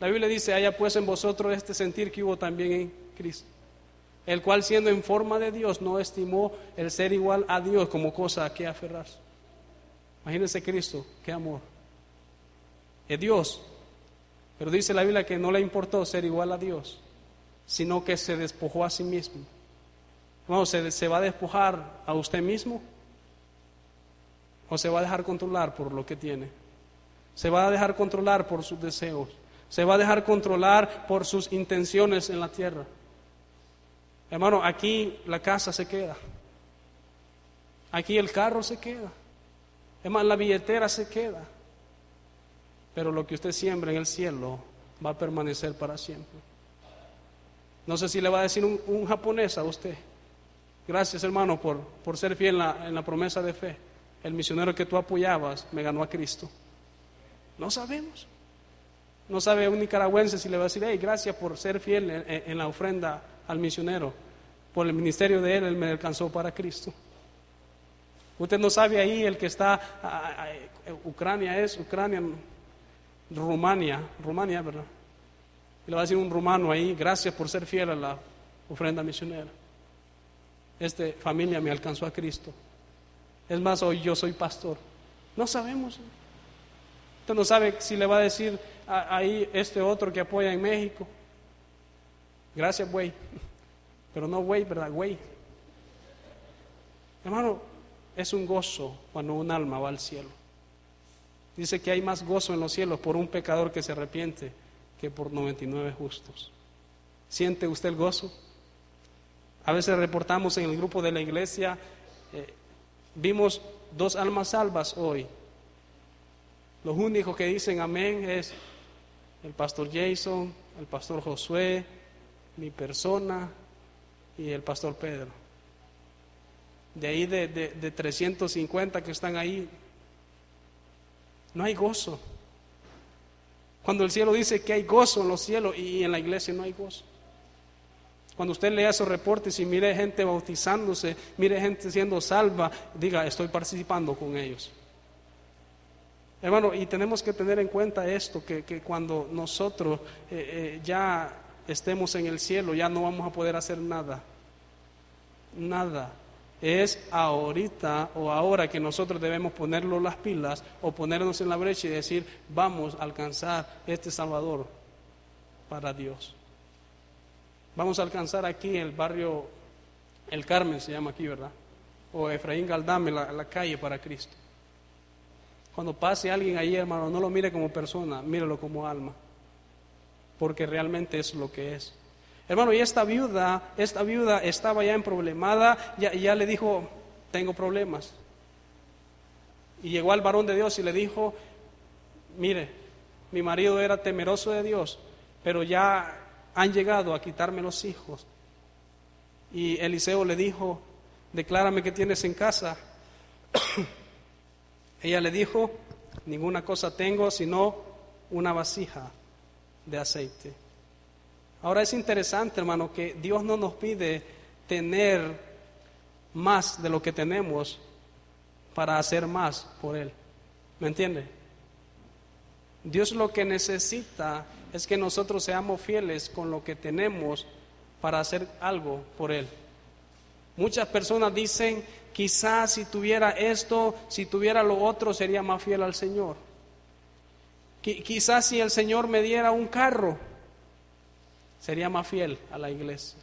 La 0.00 0.06
Biblia 0.06 0.26
dice, 0.26 0.54
haya 0.54 0.74
pues 0.74 0.96
en 0.96 1.04
vosotros 1.04 1.54
este 1.54 1.74
sentir 1.74 2.10
que 2.10 2.24
hubo 2.24 2.38
también 2.38 2.72
en 2.72 2.92
Cristo, 3.14 3.46
el 4.24 4.40
cual 4.40 4.62
siendo 4.62 4.88
en 4.88 5.02
forma 5.02 5.38
de 5.38 5.52
Dios 5.52 5.82
no 5.82 5.98
estimó 5.98 6.50
el 6.78 6.90
ser 6.90 7.12
igual 7.12 7.44
a 7.46 7.60
Dios 7.60 7.90
como 7.90 8.14
cosa 8.14 8.46
a 8.46 8.54
que 8.54 8.66
aferrarse. 8.66 9.18
Imagínense 10.22 10.62
Cristo, 10.62 11.04
qué 11.22 11.30
amor. 11.30 11.60
Es 13.06 13.20
Dios, 13.20 13.60
pero 14.58 14.70
dice 14.70 14.94
la 14.94 15.02
Biblia 15.02 15.26
que 15.26 15.38
no 15.38 15.50
le 15.50 15.60
importó 15.60 16.04
ser 16.04 16.24
igual 16.24 16.52
a 16.52 16.58
Dios, 16.58 17.00
sino 17.66 18.04
que 18.04 18.16
se 18.16 18.36
despojó 18.36 18.84
a 18.84 18.90
sí 18.90 19.04
mismo 19.04 19.44
¿se, 20.64 21.08
va 21.08 21.18
a 21.18 21.20
despojar 21.20 22.02
a 22.06 22.14
usted 22.14 22.42
mismo? 22.42 22.82
¿O 24.68 24.78
se 24.78 24.88
va 24.88 25.00
a 25.00 25.02
dejar 25.02 25.22
controlar 25.24 25.74
por 25.74 25.92
lo 25.92 26.04
que 26.04 26.16
tiene? 26.16 26.48
¿Se 27.34 27.50
va 27.50 27.66
a 27.66 27.70
dejar 27.70 27.94
controlar 27.94 28.46
por 28.46 28.62
sus 28.62 28.80
deseos? 28.80 29.28
¿Se 29.68 29.84
va 29.84 29.94
a 29.94 29.98
dejar 29.98 30.24
controlar 30.24 31.06
por 31.06 31.24
sus 31.24 31.52
intenciones 31.52 32.28
en 32.30 32.40
la 32.40 32.48
tierra? 32.48 32.84
Hermano, 34.30 34.62
aquí 34.62 35.18
la 35.26 35.40
casa 35.40 35.72
se 35.72 35.86
queda. 35.86 36.16
Aquí 37.90 38.16
el 38.16 38.30
carro 38.30 38.62
se 38.62 38.78
queda. 38.78 39.10
Es 40.02 40.10
más, 40.10 40.24
la 40.24 40.36
billetera 40.36 40.88
se 40.88 41.08
queda. 41.08 41.44
Pero 42.94 43.10
lo 43.10 43.26
que 43.26 43.34
usted 43.34 43.52
siembra 43.52 43.90
en 43.90 43.98
el 43.98 44.06
cielo 44.06 44.58
va 45.04 45.10
a 45.10 45.18
permanecer 45.18 45.74
para 45.74 45.96
siempre. 45.96 46.38
No 47.86 47.96
sé 47.96 48.08
si 48.08 48.20
le 48.20 48.28
va 48.28 48.40
a 48.40 48.42
decir 48.42 48.64
un, 48.64 49.06
japonés 49.06 49.58
a 49.58 49.64
usted. 49.64 49.94
Gracias, 50.86 51.24
hermano, 51.24 51.60
por, 51.60 51.80
por 51.80 52.16
ser 52.16 52.36
fiel 52.36 52.60
en 52.60 52.94
la, 52.94 53.02
promesa 53.02 53.42
de 53.42 53.52
fe. 53.52 53.76
El 54.22 54.34
misionero 54.34 54.74
que 54.74 54.86
tú 54.86 54.96
apoyabas 54.96 55.66
me 55.72 55.82
ganó 55.82 56.02
a 56.02 56.08
Cristo. 56.08 56.48
No 57.58 57.70
sabemos. 57.70 58.26
No 59.28 59.40
sabe 59.40 59.68
un 59.68 59.80
nicaragüense 59.80 60.38
si 60.38 60.48
le 60.48 60.56
va 60.56 60.64
a 60.64 60.66
decir, 60.66 60.84
hey, 60.84 60.98
gracias 61.00 61.34
por 61.36 61.56
ser 61.56 61.80
fiel 61.80 62.24
en, 62.26 62.58
la 62.58 62.68
ofrenda 62.68 63.22
al 63.48 63.58
misionero. 63.58 64.12
Por 64.72 64.86
el 64.86 64.92
ministerio 64.92 65.40
de 65.40 65.56
él, 65.56 65.64
él 65.64 65.76
me 65.76 65.90
alcanzó 65.90 66.30
para 66.30 66.52
Cristo. 66.52 66.92
Usted 68.38 68.58
no 68.58 68.70
sabe 68.70 69.00
ahí 69.00 69.24
el 69.24 69.36
que 69.36 69.46
está, 69.46 69.80
Ucrania 71.04 71.58
es, 71.60 71.78
Ucrania, 71.78 72.22
Rumania, 73.34 74.00
Rumania, 74.22 74.62
¿verdad? 74.62 74.84
Y 75.86 75.90
le 75.90 75.94
va 75.94 76.02
a 76.02 76.04
decir 76.04 76.16
un 76.16 76.30
rumano 76.30 76.70
ahí, 76.70 76.94
gracias 76.94 77.34
por 77.34 77.48
ser 77.48 77.66
fiel 77.66 77.90
a 77.90 77.96
la 77.96 78.18
ofrenda 78.68 79.02
misionera 79.02 79.48
esta 80.84 81.04
familia 81.20 81.60
me 81.60 81.70
alcanzó 81.70 82.06
a 82.06 82.10
Cristo. 82.10 82.52
Es 83.48 83.60
más, 83.60 83.82
hoy 83.82 84.00
yo 84.00 84.16
soy 84.16 84.32
pastor. 84.32 84.76
No 85.36 85.46
sabemos. 85.46 85.98
Usted 87.20 87.34
no 87.34 87.44
sabe 87.44 87.76
si 87.78 87.96
le 87.96 88.06
va 88.06 88.18
a 88.18 88.20
decir 88.20 88.58
ahí 88.86 89.48
este 89.52 89.80
otro 89.80 90.12
que 90.12 90.20
apoya 90.20 90.52
en 90.52 90.60
México. 90.60 91.06
Gracias, 92.54 92.90
güey. 92.90 93.12
Pero 94.14 94.26
no 94.26 94.40
güey, 94.40 94.64
¿verdad? 94.64 94.90
Güey. 94.90 95.16
Hermano, 97.24 97.60
es 98.16 98.32
un 98.32 98.44
gozo 98.44 98.98
cuando 99.12 99.34
un 99.34 99.50
alma 99.50 99.78
va 99.78 99.88
al 99.88 100.00
cielo. 100.00 100.28
Dice 101.56 101.80
que 101.80 101.90
hay 101.90 102.00
más 102.00 102.24
gozo 102.24 102.54
en 102.54 102.60
los 102.60 102.72
cielos 102.72 102.98
por 103.00 103.16
un 103.16 103.28
pecador 103.28 103.72
que 103.72 103.82
se 103.82 103.92
arrepiente 103.92 104.52
que 105.00 105.10
por 105.10 105.32
99 105.32 105.92
justos. 105.98 106.50
¿Siente 107.28 107.66
usted 107.66 107.90
el 107.90 107.96
gozo? 107.96 108.32
A 109.64 109.72
veces 109.72 109.96
reportamos 109.96 110.56
en 110.58 110.70
el 110.70 110.76
grupo 110.76 111.02
de 111.02 111.12
la 111.12 111.20
iglesia, 111.20 111.78
eh, 112.32 112.52
vimos 113.14 113.60
dos 113.96 114.16
almas 114.16 114.48
salvas 114.48 114.96
hoy. 114.96 115.26
Los 116.84 116.96
únicos 116.96 117.36
que 117.36 117.46
dicen 117.46 117.80
amén 117.80 118.28
es 118.28 118.52
el 119.44 119.52
pastor 119.52 119.90
Jason, 119.92 120.52
el 120.78 120.86
pastor 120.86 121.20
Josué, 121.20 121.84
mi 122.56 122.70
persona 122.70 123.50
y 124.38 124.50
el 124.50 124.62
pastor 124.62 124.94
Pedro. 124.94 125.28
De 126.94 127.06
ahí 127.06 127.26
de, 127.26 127.48
de 127.48 127.90
350 127.90 129.02
que 129.02 129.10
están 129.10 129.36
ahí, 129.36 129.68
no 131.54 131.64
hay 131.64 131.74
gozo. 131.74 132.18
Cuando 133.82 134.04
el 134.04 134.10
cielo 134.10 134.32
dice 134.32 134.62
que 134.62 134.72
hay 134.72 134.84
gozo 134.84 135.22
en 135.22 135.28
los 135.28 135.40
cielos 135.40 135.76
y 135.76 136.04
en 136.04 136.12
la 136.12 136.18
iglesia 136.18 136.54
no 136.54 136.62
hay 136.62 136.72
gozo. 136.72 137.04
Cuando 138.36 138.52
usted 138.52 138.72
lea 138.72 138.90
esos 138.90 139.06
reportes 139.06 139.58
y 139.60 139.66
mire 139.66 139.94
gente 139.94 140.24
bautizándose, 140.24 141.16
mire 141.36 141.60
gente 141.60 141.90
siendo 141.90 142.20
salva, 142.20 142.70
diga, 142.94 143.26
estoy 143.26 143.48
participando 143.48 144.14
con 144.14 144.36
ellos. 144.36 144.70
Hermano, 146.40 146.74
y 146.74 146.86
tenemos 146.86 147.22
que 147.22 147.32
tener 147.32 147.58
en 147.58 147.68
cuenta 147.68 148.08
esto, 148.08 148.44
que, 148.44 148.82
cuando 148.82 149.28
nosotros 149.30 150.00
eh, 150.30 150.76
eh, 150.76 150.80
ya 150.82 151.32
estemos 151.68 152.14
en 152.14 152.26
el 152.26 152.40
cielo, 152.40 152.74
ya 152.74 152.88
no 152.88 153.02
vamos 153.02 153.28
a 153.28 153.32
poder 153.32 153.54
hacer 153.54 153.78
nada. 153.78 154.22
Nada. 155.56 156.12
Es 156.62 157.08
ahorita 157.10 158.10
o 158.14 158.30
ahora 158.30 158.68
que 158.68 158.78
nosotros 158.78 159.20
debemos 159.20 159.52
ponerlo 159.52 159.98
las 159.98 160.14
pilas 160.14 160.62
o 160.80 160.92
ponernos 160.92 161.40
en 161.40 161.48
la 161.48 161.56
brecha 161.56 161.88
y 161.88 161.90
decir, 161.90 162.24
vamos 162.48 162.94
a 162.94 163.02
alcanzar 163.02 163.82
este 163.84 164.12
Salvador 164.12 164.68
para 165.68 165.92
Dios. 165.92 166.36
Vamos 167.74 167.98
a 167.98 168.02
alcanzar 168.02 168.46
aquí 168.46 168.76
el 168.76 168.92
barrio, 168.92 169.46
el 170.30 170.46
Carmen 170.46 170.80
se 170.80 170.92
llama 170.92 171.10
aquí, 171.10 171.26
¿verdad? 171.26 171.50
O 172.12 172.30
Efraín 172.30 172.66
Galdame, 172.66 173.10
la, 173.10 173.44
calle 173.46 173.76
para 173.76 173.98
Cristo. 173.98 174.36
Cuando 175.74 175.94
pase 175.94 176.30
alguien 176.30 176.58
ahí, 176.58 176.76
hermano, 176.76 177.10
no 177.10 177.18
lo 177.18 177.28
mire 177.28 177.50
como 177.50 177.70
persona, 177.70 178.22
mírelo 178.22 178.60
como 178.60 178.86
alma, 178.86 179.12
porque 180.38 180.66
realmente 180.66 181.18
es 181.18 181.34
lo 181.34 181.50
que 181.50 181.74
es. 181.74 181.92
Hermano, 182.48 182.72
y 182.72 182.80
esta 182.80 183.04
viuda, 183.04 183.72
esta 183.76 184.02
viuda 184.02 184.38
estaba 184.42 184.84
ya 184.84 184.94
en 184.94 185.02
problemada, 185.02 185.94
ya, 185.98 186.12
ya 186.12 186.34
le 186.34 186.46
dijo, 186.46 186.88
tengo 187.30 187.54
problemas. 187.54 188.12
Y 189.82 189.90
llegó 189.90 190.12
al 190.12 190.20
varón 190.20 190.46
de 190.46 190.54
Dios 190.54 190.78
y 190.78 190.82
le 190.82 190.92
dijo, 190.92 191.34
mire, 192.36 192.70
mi 193.32 193.42
marido 193.42 193.80
era 193.80 194.02
temeroso 194.02 194.50
de 194.52 194.62
Dios, 194.62 194.98
pero 195.42 195.62
ya 195.62 196.18
han 196.54 196.72
llegado 196.72 197.14
a 197.14 197.20
quitarme 197.20 197.62
los 197.62 197.84
hijos. 197.84 198.26
Y 199.52 199.78
Eliseo 199.78 200.24
le 200.24 200.36
dijo, 200.36 200.80
declárame 201.32 201.82
que 201.82 201.92
tienes 201.92 202.24
en 202.24 202.34
casa. 202.34 202.76
Ella 205.02 205.20
le 205.20 205.30
dijo, 205.30 205.70
ninguna 206.26 206.64
cosa 206.64 206.96
tengo 206.96 207.30
sino 207.30 207.76
una 208.30 208.52
vasija 208.52 209.10
de 209.86 209.98
aceite. 209.98 210.61
Ahora 211.62 211.82
es 211.82 211.92
interesante, 211.92 212.60
hermano, 212.60 212.92
que 212.92 213.14
Dios 213.14 213.44
no 213.44 213.56
nos 213.56 213.74
pide 213.74 214.22
tener 214.66 215.52
más 216.34 216.82
de 216.82 216.88
lo 216.88 217.00
que 217.00 217.12
tenemos 217.12 217.78
para 218.74 218.98
hacer 218.98 219.26
más 219.26 219.66
por 219.80 219.96
Él. 219.96 220.10
¿Me 220.80 220.88
entiende? 220.88 221.24
Dios 222.82 223.12
lo 223.12 223.32
que 223.32 223.44
necesita 223.44 224.44
es 224.72 224.86
que 224.86 224.96
nosotros 224.96 225.44
seamos 225.44 225.80
fieles 225.80 226.28
con 226.28 226.50
lo 226.50 226.64
que 226.64 226.74
tenemos 226.74 227.46
para 228.00 228.18
hacer 228.18 228.48
algo 228.60 229.02
por 229.16 229.30
Él. 229.30 229.46
Muchas 230.56 230.88
personas 230.88 231.32
dicen, 231.32 231.84
quizás 232.12 232.72
si 232.72 232.84
tuviera 232.86 233.30
esto, 233.30 233.94
si 234.08 234.26
tuviera 234.26 234.62
lo 234.62 234.82
otro, 234.82 235.14
sería 235.14 235.42
más 235.42 235.62
fiel 235.62 235.82
al 235.82 235.94
Señor. 235.94 236.36
Quizás 237.80 238.46
si 238.46 238.60
el 238.60 238.70
Señor 238.70 239.08
me 239.08 239.22
diera 239.22 239.50
un 239.52 239.66
carro, 239.66 240.18
sería 241.62 241.88
más 241.88 242.06
fiel 242.08 242.36
a 242.50 242.58
la 242.58 242.70
iglesia. 242.70 243.18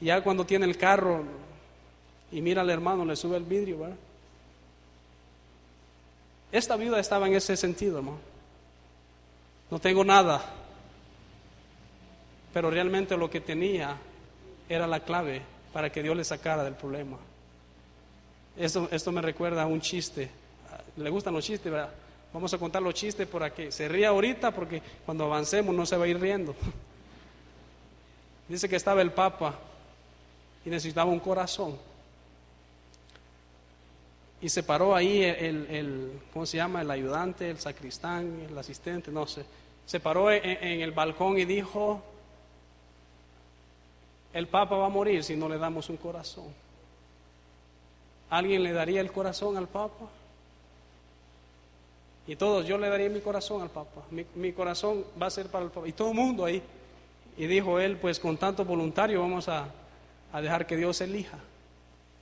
Ya 0.00 0.22
cuando 0.22 0.44
tiene 0.44 0.66
el 0.66 0.76
carro 0.76 1.24
y 2.30 2.42
mira 2.42 2.60
al 2.60 2.68
hermano, 2.68 3.04
le 3.04 3.16
sube 3.16 3.38
el 3.38 3.44
vidrio, 3.44 3.78
¿verdad? 3.80 3.96
Esta 6.52 6.76
viuda 6.76 7.00
estaba 7.00 7.26
en 7.26 7.34
ese 7.34 7.56
sentido. 7.56 8.02
No 9.70 9.78
tengo 9.80 10.04
nada, 10.04 10.44
pero 12.52 12.70
realmente 12.70 13.16
lo 13.16 13.30
que 13.30 13.40
tenía 13.40 13.96
era 14.68 14.86
la 14.86 15.00
clave 15.00 15.42
para 15.72 15.90
que 15.90 16.02
Dios 16.02 16.16
le 16.16 16.24
sacara 16.24 16.62
del 16.62 16.74
problema. 16.74 17.16
Esto, 18.56 18.88
esto 18.92 19.10
me 19.10 19.22
recuerda 19.22 19.62
a 19.62 19.66
un 19.66 19.80
chiste. 19.80 20.30
¿Le 20.98 21.10
gustan 21.10 21.32
los 21.32 21.44
chistes? 21.44 21.72
¿verdad? 21.72 21.90
Vamos 22.34 22.52
a 22.52 22.58
contar 22.58 22.82
los 22.82 22.94
chistes 22.94 23.26
para 23.26 23.52
que 23.52 23.72
se 23.72 23.88
ría 23.88 24.10
ahorita 24.10 24.50
porque 24.50 24.82
cuando 25.06 25.24
avancemos 25.24 25.74
no 25.74 25.86
se 25.86 25.96
va 25.96 26.04
a 26.04 26.08
ir 26.08 26.20
riendo. 26.20 26.54
Dice 28.54 28.68
que 28.68 28.76
estaba 28.76 29.02
el 29.02 29.10
Papa 29.10 29.58
y 30.64 30.70
necesitaba 30.70 31.10
un 31.10 31.18
corazón. 31.18 31.76
Y 34.40 34.48
se 34.48 34.62
paró 34.62 34.94
ahí 34.94 35.24
el, 35.24 35.66
el, 35.68 36.20
¿cómo 36.32 36.46
se 36.46 36.58
llama? 36.58 36.82
El 36.82 36.90
ayudante, 36.92 37.50
el 37.50 37.58
sacristán, 37.58 38.46
el 38.48 38.56
asistente, 38.56 39.10
no 39.10 39.26
sé. 39.26 39.44
Se 39.86 39.98
paró 39.98 40.30
en 40.30 40.80
el 40.82 40.92
balcón 40.92 41.36
y 41.36 41.44
dijo, 41.44 42.00
el 44.32 44.46
Papa 44.46 44.76
va 44.76 44.86
a 44.86 44.88
morir 44.88 45.24
si 45.24 45.34
no 45.34 45.48
le 45.48 45.58
damos 45.58 45.88
un 45.88 45.96
corazón. 45.96 46.46
¿Alguien 48.30 48.62
le 48.62 48.72
daría 48.72 49.00
el 49.00 49.10
corazón 49.10 49.56
al 49.56 49.66
Papa? 49.66 50.06
Y 52.28 52.36
todos, 52.36 52.64
yo 52.68 52.78
le 52.78 52.88
daría 52.88 53.10
mi 53.10 53.20
corazón 53.20 53.62
al 53.62 53.70
Papa. 53.70 54.02
Mi, 54.12 54.52
corazón 54.52 55.04
va 55.20 55.26
a 55.26 55.30
ser 55.30 55.48
para 55.48 55.64
el 55.64 55.72
Papa. 55.72 55.88
Y 55.88 55.92
todo 55.92 56.10
el 56.10 56.14
mundo 56.14 56.44
ahí. 56.44 56.62
Y 57.36 57.46
dijo 57.46 57.80
él, 57.80 57.96
pues 57.96 58.20
con 58.20 58.36
tanto 58.36 58.64
voluntario 58.64 59.20
vamos 59.20 59.48
a, 59.48 59.66
a 60.32 60.40
dejar 60.40 60.66
que 60.66 60.76
Dios 60.76 61.00
elija. 61.00 61.38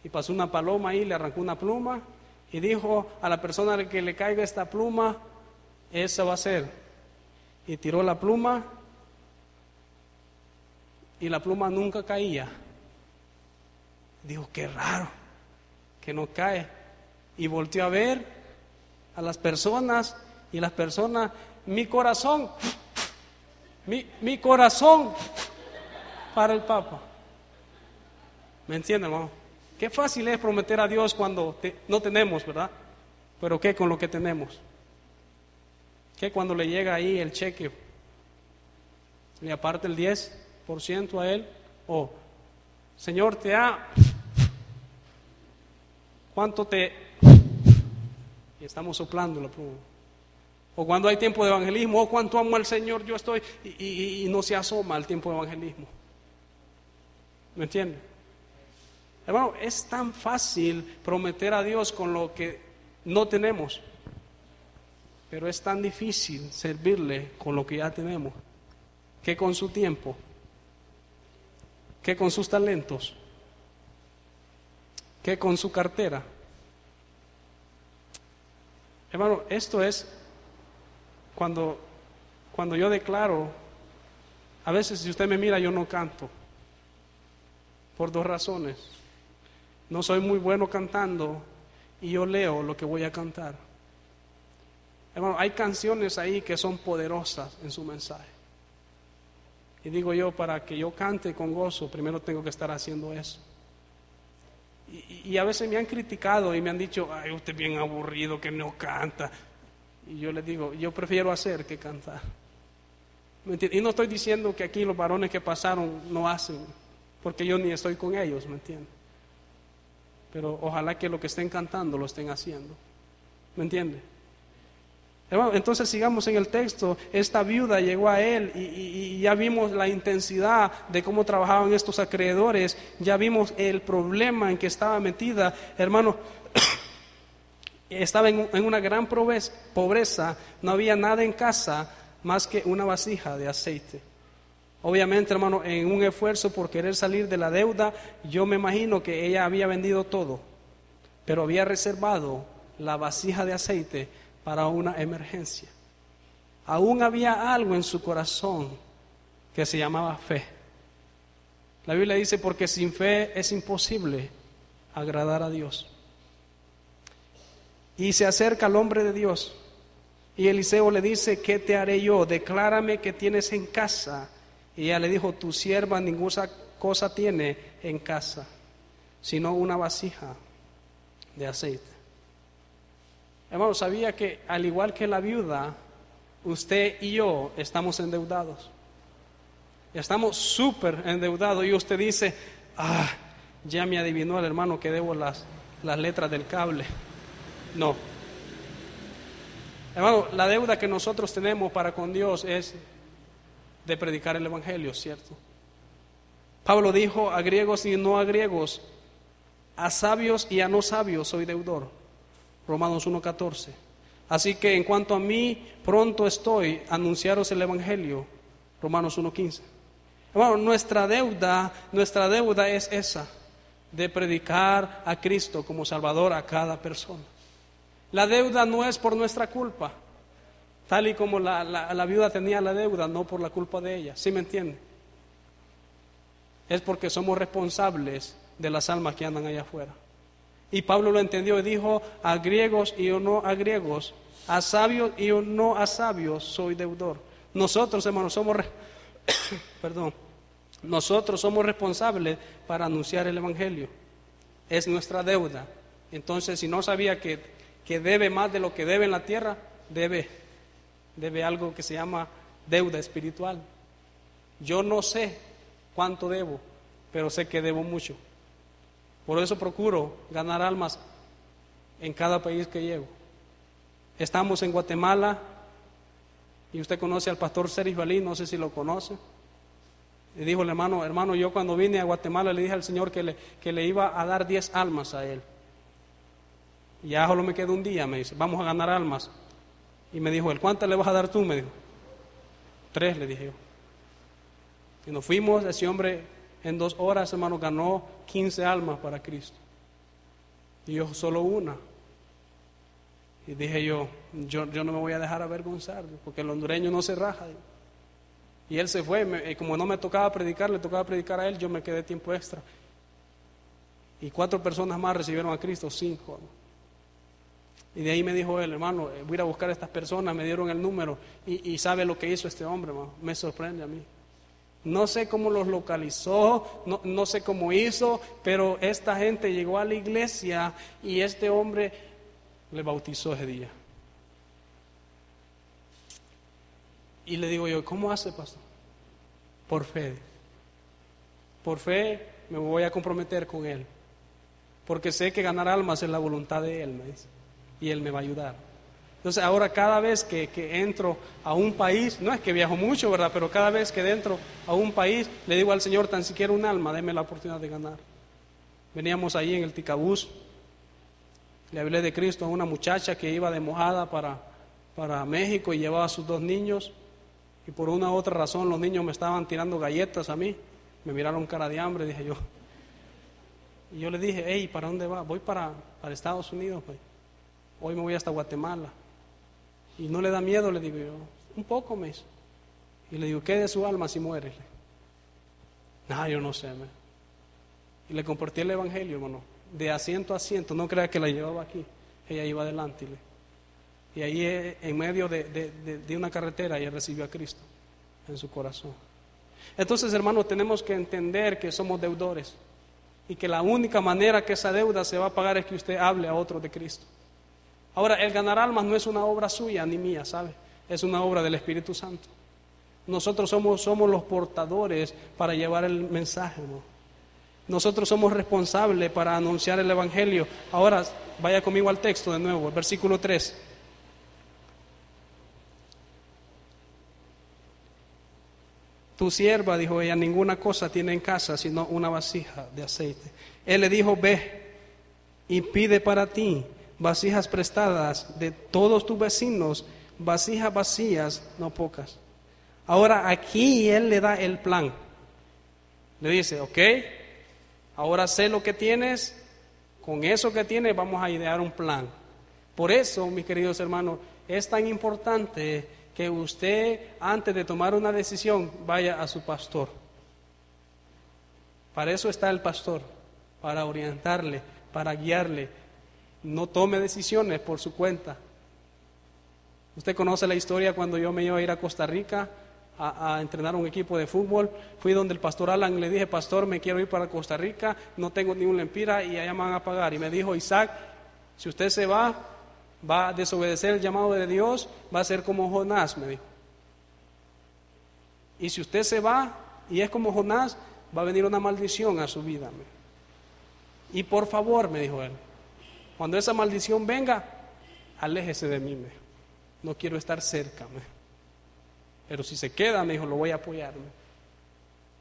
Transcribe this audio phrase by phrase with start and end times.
[0.04, 2.00] Y pasó una paloma ahí, le arrancó una pluma
[2.52, 5.16] y dijo a la persona que le caiga esta pluma,
[5.90, 6.70] esa va a ser.
[7.66, 8.64] Y tiró la pluma
[11.20, 12.48] y la pluma nunca caía.
[14.22, 15.08] Dijo, qué raro,
[16.00, 16.66] que no cae.
[17.38, 18.26] Y volteó a ver
[19.16, 20.16] a las personas
[20.52, 21.30] y las personas,
[21.64, 22.50] mi corazón,
[23.86, 25.12] mi, mi corazón
[26.34, 27.00] para el Papa.
[28.66, 29.30] ¿Me entienden, hermano?
[29.78, 32.70] Qué fácil es prometer a Dios cuando no tenemos, ¿verdad?
[33.40, 34.60] Pero ¿qué con lo que tenemos?
[36.18, 37.70] ¿Qué cuando le llega ahí el cheque?
[39.40, 40.42] ¿Le aparte el 10?
[40.66, 41.46] por ciento a Él?
[41.86, 42.10] O,
[42.96, 43.88] Señor, te ha...
[46.34, 46.92] ¿Cuánto te...
[48.60, 49.76] Y estamos soplando la pluma.
[50.74, 54.24] O cuando hay tiempo de evangelismo, o oh, cuánto amo al Señor, yo estoy, y,
[54.24, 55.86] y no se asoma al tiempo de evangelismo.
[57.56, 57.98] ¿Me entiende?
[59.26, 62.58] Hermano, es tan fácil prometer a Dios con lo que
[63.04, 63.80] no tenemos,
[65.30, 68.32] pero es tan difícil servirle con lo que ya tenemos,
[69.22, 70.16] que con su tiempo
[72.02, 73.14] ¿Qué con sus talentos?
[75.22, 76.22] ¿Qué con su cartera?
[79.12, 80.06] Hermano, esto es
[81.34, 81.78] cuando,
[82.52, 83.50] cuando yo declaro,
[84.64, 86.28] a veces si usted me mira yo no canto,
[87.96, 88.76] por dos razones.
[89.90, 91.42] No soy muy bueno cantando
[92.00, 93.54] y yo leo lo que voy a cantar.
[95.14, 98.32] Hermano, hay canciones ahí que son poderosas en su mensaje.
[99.84, 103.40] Y digo yo, para que yo cante con gozo, primero tengo que estar haciendo eso.
[105.24, 108.40] Y, a veces me han criticado y me han dicho, ay, usted es bien aburrido
[108.40, 109.30] que no canta.
[110.06, 112.20] Y yo le digo, yo prefiero hacer que cantar.
[113.46, 116.58] y no estoy diciendo que aquí los varones que pasaron no hacen,
[117.22, 118.86] porque yo ni estoy con ellos, ¿me entiende?
[120.32, 122.74] Pero ojalá que lo que estén cantando lo estén haciendo.
[123.56, 124.00] ¿Me entiende?
[125.30, 126.98] Entonces sigamos en el texto.
[127.10, 132.76] Esta viuda llegó a él y, ya vimos la intensidad de cómo trabajaban estos acreedores.
[132.98, 135.54] Ya vimos el problema en que estaba metida.
[135.78, 136.16] Hermano,
[137.94, 140.36] estaba en, una gran pobreza.
[140.60, 141.90] No había nada en casa
[142.22, 144.00] más que una vasija de aceite.
[144.82, 147.92] Obviamente, hermano, en un esfuerzo por querer salir de la deuda,
[148.24, 150.40] yo me imagino que ella había vendido todo,
[151.24, 152.44] pero había reservado
[152.78, 154.08] la vasija de aceite
[154.42, 155.68] para una emergencia.
[156.66, 158.70] Aún había algo en su corazón
[159.54, 160.44] que se llamaba fe.
[161.86, 164.30] La Biblia dice, porque sin fe es imposible
[164.94, 165.91] agradar a Dios.
[167.96, 169.54] Y se acerca al hombre de Dios.
[170.36, 172.24] Y Eliseo le dice, ¿qué te haré yo?
[172.24, 174.30] Declárame que tienes en casa.
[174.76, 178.46] Y ella le dijo, tu sierva ninguna cosa tiene en casa,
[179.20, 180.34] sino una vasija
[181.36, 181.92] de aceite.
[183.50, 185.74] Hermano, sabía que al igual que la viuda,
[186.44, 188.70] usted y yo estamos endeudados.
[189.92, 192.34] Estamos súper endeudados y usted dice,
[192.78, 193.10] ah,
[193.64, 195.44] ya me adivinó el hermano que debo las,
[195.82, 196.86] las letras del cable.
[197.74, 197.94] No.
[199.94, 202.74] Hermano, la deuda que nosotros tenemos para con Dios es
[203.84, 205.36] de predicar el Evangelio, ¿cierto?
[206.64, 208.80] Pablo dijo a griegos y no a griegos,
[209.76, 211.88] a sabios y a no sabios soy deudor.
[212.66, 213.70] Romanos 1.14.
[214.28, 218.24] Así que en cuanto a mí, pronto estoy a anunciaros el Evangelio.
[218.80, 219.60] Romanos 1.15.
[220.32, 223.28] Bueno, nuestra deuda, nuestra deuda es esa,
[223.90, 227.22] de predicar a Cristo como Salvador a cada persona.
[228.12, 229.92] La deuda no es por nuestra culpa,
[230.88, 234.16] tal y como la, la viuda tenía la deuda, no por la culpa de ella.
[234.16, 234.78] ¿Sí me entiende?
[236.68, 239.92] Es porque somos responsables de las almas que andan allá afuera.
[240.70, 244.14] Y Pablo lo entendió y dijo, a griegos y no a griegos,
[244.46, 247.18] a sabios y no a sabios soy deudor.
[247.52, 248.56] Nosotros, hermanos, somos,
[249.82, 250.14] perdón,
[250.82, 253.88] nosotros somos responsables para anunciar el Evangelio.
[254.68, 255.66] Es nuestra deuda.
[256.10, 257.38] Entonces, si no sabía que,
[257.86, 259.56] que debe más de lo que debe en la tierra,
[259.88, 260.28] debe,
[261.16, 262.28] debe algo que se llama
[262.66, 263.60] deuda espiritual.
[264.60, 265.38] Yo no sé
[265.94, 266.60] cuánto debo,
[267.12, 268.14] pero sé que debo mucho.
[269.26, 270.98] Por eso procuro ganar almas
[272.00, 273.06] en cada país que llego.
[274.18, 275.38] Estamos en Guatemala
[276.72, 279.16] y usted conoce al pastor Seris Balí, no sé si lo conoce.
[280.36, 283.22] Y dijo el hermano, hermano, yo cuando vine a Guatemala le dije al Señor que
[283.22, 285.42] le, que le iba a dar diez almas a él.
[287.02, 289.30] Y ya solo me queda un día, me dice, vamos a ganar almas.
[290.12, 291.42] Y me dijo, ¿el cuántas le vas a dar tú?
[291.42, 291.68] Me dijo,
[292.92, 293.52] tres, le dije yo.
[295.06, 296.22] Y nos fuimos, ese hombre
[296.62, 299.56] en dos horas, hermano, ganó 15 almas para Cristo.
[300.86, 301.76] Y yo solo una.
[303.46, 307.02] Y dije yo, yo, yo no me voy a dejar avergonzar, porque el hondureño no
[307.02, 307.46] se raja.
[308.70, 311.58] Y él se fue, y como no me tocaba predicar, le tocaba predicar a él,
[311.58, 312.62] yo me quedé tiempo extra.
[314.20, 316.38] Y cuatro personas más recibieron a Cristo, cinco.
[317.94, 319.90] Y de ahí me dijo él, hermano, eh, voy a ir a buscar a estas
[319.90, 323.12] personas, me dieron el número y, sabe lo que hizo este hombre, hermano.
[323.20, 324.02] me sorprende a mí.
[324.84, 329.94] No sé cómo los localizó, no, sé cómo hizo, pero esta gente llegó a la
[329.94, 331.92] iglesia y este hombre
[332.72, 333.68] le bautizó ese día.
[337.26, 338.60] Y le digo yo, ¿cómo hace, pastor?
[339.68, 340.16] Por fe.
[341.62, 343.86] Por fe me voy a comprometer con él.
[344.84, 347.28] Porque sé que ganar almas es la voluntad de él, me dice.
[347.82, 348.54] Y él me va a ayudar.
[349.22, 350.48] Entonces ahora cada vez que,
[350.80, 353.30] entro a un país, no es que viajo mucho, ¿verdad?
[353.32, 356.64] Pero cada vez que entro a un país, le digo al Señor, tan siquiera un
[356.64, 357.98] alma, déme la oportunidad de ganar.
[358.94, 360.28] Veníamos ahí en el Ticabús,
[361.70, 364.38] le hablé de Cristo a una muchacha que iba de mojada para,
[364.96, 366.90] para México y llevaba a sus dos niños.
[367.64, 370.56] Y por una u otra razón los niños me estaban tirando galletas a mí.
[371.04, 372.34] Me miraron cara de hambre, dije yo.
[373.92, 375.22] Y yo le dije, hey, ¿para dónde va?
[375.22, 376.82] Voy para, para Estados Unidos.
[376.84, 376.98] Pues.
[377.82, 378.88] Hoy me voy hasta Guatemala.
[379.98, 381.14] Y no le da miedo, le digo yo,
[381.56, 382.12] un poco me
[383.10, 384.52] Y le digo, ¿qué de su alma si muere?
[386.08, 386.68] No, yo no sé.
[386.68, 386.86] Me.
[388.08, 389.42] Y le compartí el Evangelio, hermano,
[389.72, 391.84] de asiento a asiento, no crea que la llevaba aquí,
[392.28, 393.06] ella iba adelante.
[394.14, 397.60] Y ahí eh, en medio de, de, una carretera ella recibió a Cristo
[398.28, 398.92] en su corazón.
[399.76, 402.54] Entonces, hermano, tenemos que entender que somos deudores
[403.28, 405.96] y que la única manera que esa deuda se va a pagar es que usted
[405.96, 407.06] hable a otro de Cristo.
[407.94, 410.54] Ahora, el ganar almas no es una obra suya ni mía, ¿sabe?
[410.88, 412.28] Es una obra del Espíritu Santo.
[413.06, 416.62] Nosotros somos, somos los portadores para llevar el mensaje,
[417.68, 420.46] Nosotros somos responsables para anunciar el Evangelio.
[420.70, 421.04] Ahora,
[421.40, 423.56] vaya conmigo al texto de nuevo, el versículo 3.
[429.16, 433.30] Tu sierva, dijo ella, ninguna cosa tiene en casa sino una vasija de aceite.
[433.66, 434.62] Él le dijo, ve
[435.48, 436.64] y pide para ti
[437.02, 439.84] vasijas prestadas de todos tus vecinos,
[440.18, 442.18] vasijas vacías, no pocas.
[442.86, 444.92] Ahora aquí Él le da el plan.
[446.20, 446.78] Le dice, ok,
[447.96, 449.36] ahora sé lo que tienes,
[450.00, 452.08] con eso que tienes vamos a idear un plan.
[452.76, 458.70] Por eso, mis queridos hermanos, es tan importante que usted, antes de tomar una decisión,
[458.86, 459.88] vaya a su pastor.
[461.94, 463.02] Para eso está el pastor,
[463.60, 464.62] para orientarle,
[464.92, 465.81] para guiarle,
[466.42, 468.36] no tome decisiones por su cuenta.
[469.96, 472.48] Usted conoce la historia cuando yo me iba a ir a Costa Rica
[472.98, 474.70] a, entrenar un equipo de fútbol.
[474.98, 478.30] Fui donde el pastor Alan le dije, pastor, me quiero ir para Costa Rica, no
[478.30, 480.14] tengo ni un lempira y allá me van a pagar.
[480.14, 480.90] Y me dijo, Isaac,
[481.56, 482.34] si usted se va,
[483.08, 486.42] va a desobedecer el llamado de Dios, va a ser como Jonás, me dijo.
[488.58, 489.52] Y si usted se va
[489.90, 490.76] y es como Jonás,
[491.16, 492.70] va a venir una maldición a su vida.
[494.12, 495.32] Y por favor, me dijo él,
[496.18, 497.44] cuando esa maldición venga,
[498.20, 498.96] aléjese de mí.
[499.82, 500.86] No quiero estar cerca.
[502.28, 503.94] Pero si se queda, me dijo, lo voy a apoyar.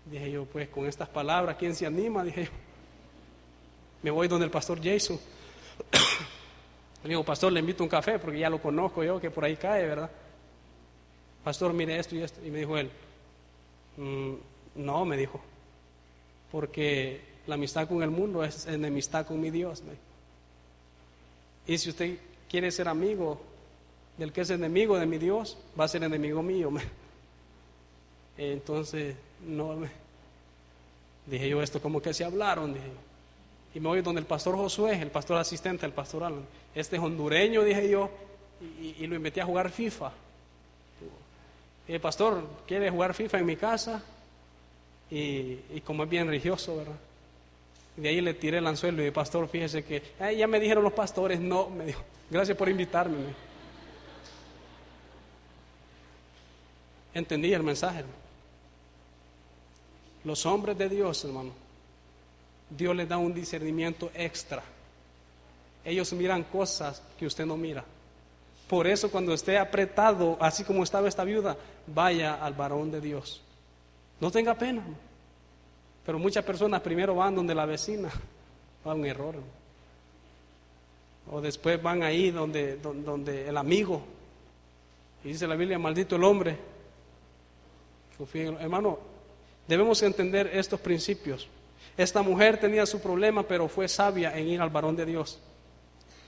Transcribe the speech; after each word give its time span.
Dije 0.05 0.31
yo, 0.31 0.45
pues 0.45 0.69
con 0.69 0.85
estas 0.85 1.09
palabras, 1.09 1.55
¿quién 1.57 1.75
se 1.75 1.85
anima? 1.85 2.23
Dije 2.23 2.45
yo, 2.45 2.51
me 4.03 4.11
voy 4.11 4.27
donde 4.27 4.45
el 4.45 4.51
pastor 4.51 4.79
Jason. 4.83 5.19
Le 7.03 7.09
digo, 7.09 7.23
pastor, 7.23 7.51
le 7.51 7.59
invito 7.59 7.83
un 7.83 7.89
café 7.89 8.19
porque 8.19 8.37
ya 8.37 8.49
lo 8.49 8.61
conozco 8.61 9.03
yo, 9.03 9.19
que 9.19 9.31
por 9.31 9.43
ahí 9.43 9.55
cae, 9.55 9.87
¿verdad? 9.87 10.11
Pastor, 11.43 11.73
mire 11.73 11.97
esto 11.97 12.15
y 12.15 12.21
esto. 12.21 12.39
Y 12.45 12.51
me 12.51 12.59
dijo 12.59 12.77
él, 12.77 12.91
mm, 13.97 14.33
no, 14.75 15.03
me 15.05 15.17
dijo, 15.17 15.41
porque 16.51 17.21
la 17.47 17.55
amistad 17.55 17.87
con 17.87 18.03
el 18.03 18.11
mundo 18.11 18.43
es 18.43 18.67
enemistad 18.67 19.25
con 19.25 19.41
mi 19.41 19.49
Dios. 19.49 19.81
Y 21.71 21.77
si 21.77 21.89
usted 21.89 22.17
quiere 22.49 22.69
ser 22.69 22.89
amigo 22.89 23.39
del 24.17 24.33
que 24.33 24.41
es 24.41 24.49
enemigo 24.49 24.99
de 24.99 25.05
mi 25.05 25.17
Dios, 25.17 25.57
va 25.79 25.85
a 25.85 25.87
ser 25.87 26.03
enemigo 26.03 26.43
mío. 26.43 26.69
Entonces, 28.37 29.15
no, 29.47 29.77
me, 29.77 29.89
dije 31.27 31.47
yo, 31.47 31.61
esto 31.61 31.81
como 31.81 32.01
que 32.01 32.13
se 32.13 32.25
hablaron, 32.25 32.75
Y 33.73 33.79
me 33.79 33.87
voy 33.87 34.01
donde 34.01 34.19
el 34.19 34.27
pastor 34.27 34.57
Josué, 34.57 35.01
el 35.01 35.11
pastor 35.11 35.37
asistente, 35.37 35.85
el 35.85 35.93
pastor 35.93 36.25
Alan. 36.25 36.43
Este 36.75 36.97
es 36.97 37.01
hondureño, 37.01 37.63
dije 37.63 37.89
yo, 37.89 38.09
y, 38.81 39.07
lo 39.07 39.15
invité 39.15 39.39
a 39.39 39.45
jugar 39.45 39.71
FIFA. 39.71 40.11
El 41.87 42.01
pastor 42.01 42.45
quiere 42.67 42.89
jugar 42.89 43.13
FIFA 43.13 43.39
en 43.39 43.45
mi 43.45 43.55
casa, 43.55 44.03
y, 45.09 45.79
como 45.85 46.03
es 46.03 46.09
bien 46.09 46.27
religioso, 46.27 46.75
¿verdad? 46.75 46.97
De 47.95 48.09
ahí 48.09 48.21
le 48.21 48.33
tiré 48.33 48.59
el 48.59 48.67
anzuelo 48.67 49.03
y 49.03 49.07
el 49.07 49.13
pastor, 49.13 49.47
fíjese 49.47 49.83
que, 49.83 50.01
ya 50.37 50.47
me 50.47 50.59
dijeron 50.59 50.83
los 50.83 50.93
pastores, 50.93 51.39
no, 51.39 51.69
me 51.69 51.85
dijo, 51.85 52.01
gracias 52.29 52.57
por 52.57 52.69
invitarme. 52.69 53.17
Entendí 57.13 57.53
el 57.53 57.63
mensaje. 57.63 58.05
Los 60.23 60.45
hombres 60.45 60.77
de 60.77 60.87
Dios, 60.87 61.25
hermano, 61.25 61.51
Dios 62.69 62.95
les 62.95 63.09
da 63.09 63.17
un 63.17 63.33
discernimiento 63.33 64.11
extra. 64.13 64.63
Ellos 65.83 66.13
miran 66.13 66.43
cosas 66.43 67.01
que 67.17 67.25
usted 67.25 67.45
no 67.45 67.57
mira. 67.57 67.83
Por 68.69 68.87
eso 68.87 69.11
cuando 69.11 69.33
esté 69.33 69.57
apretado, 69.57 70.37
así 70.39 70.63
como 70.63 70.83
estaba 70.83 71.09
esta 71.09 71.25
viuda, 71.25 71.57
vaya 71.87 72.35
al 72.35 72.53
varón 72.53 72.91
de 72.91 73.01
Dios. 73.01 73.41
No 74.21 74.31
tenga 74.31 74.53
pena. 74.53 74.83
Pero 76.05 76.17
muchas 76.17 76.43
personas 76.43 76.81
primero 76.81 77.15
van 77.15 77.35
donde 77.35 77.53
la 77.53 77.65
vecina, 77.65 78.09
va 78.85 78.93
un 78.93 79.05
error. 79.05 79.35
O 81.31 81.39
después 81.39 81.81
van 81.81 82.03
ahí 82.03 82.31
donde, 82.31 82.77
donde, 82.77 83.47
el 83.47 83.57
amigo. 83.57 84.01
Y 85.23 85.29
dice 85.29 85.47
la 85.47 85.55
Biblia, 85.55 85.77
maldito 85.77 86.15
el 86.15 86.23
hombre. 86.23 86.57
Hermano, 88.33 88.99
debemos 89.67 90.01
entender 90.01 90.49
estos 90.53 90.79
principios. 90.79 91.47
Esta 91.97 92.21
mujer 92.21 92.59
tenía 92.59 92.85
su 92.85 92.99
problema, 92.99 93.43
pero 93.43 93.67
fue 93.67 93.87
sabia 93.87 94.37
en 94.37 94.47
ir 94.47 94.61
al 94.61 94.69
varón 94.69 94.95
de 94.95 95.05
Dios. 95.05 95.39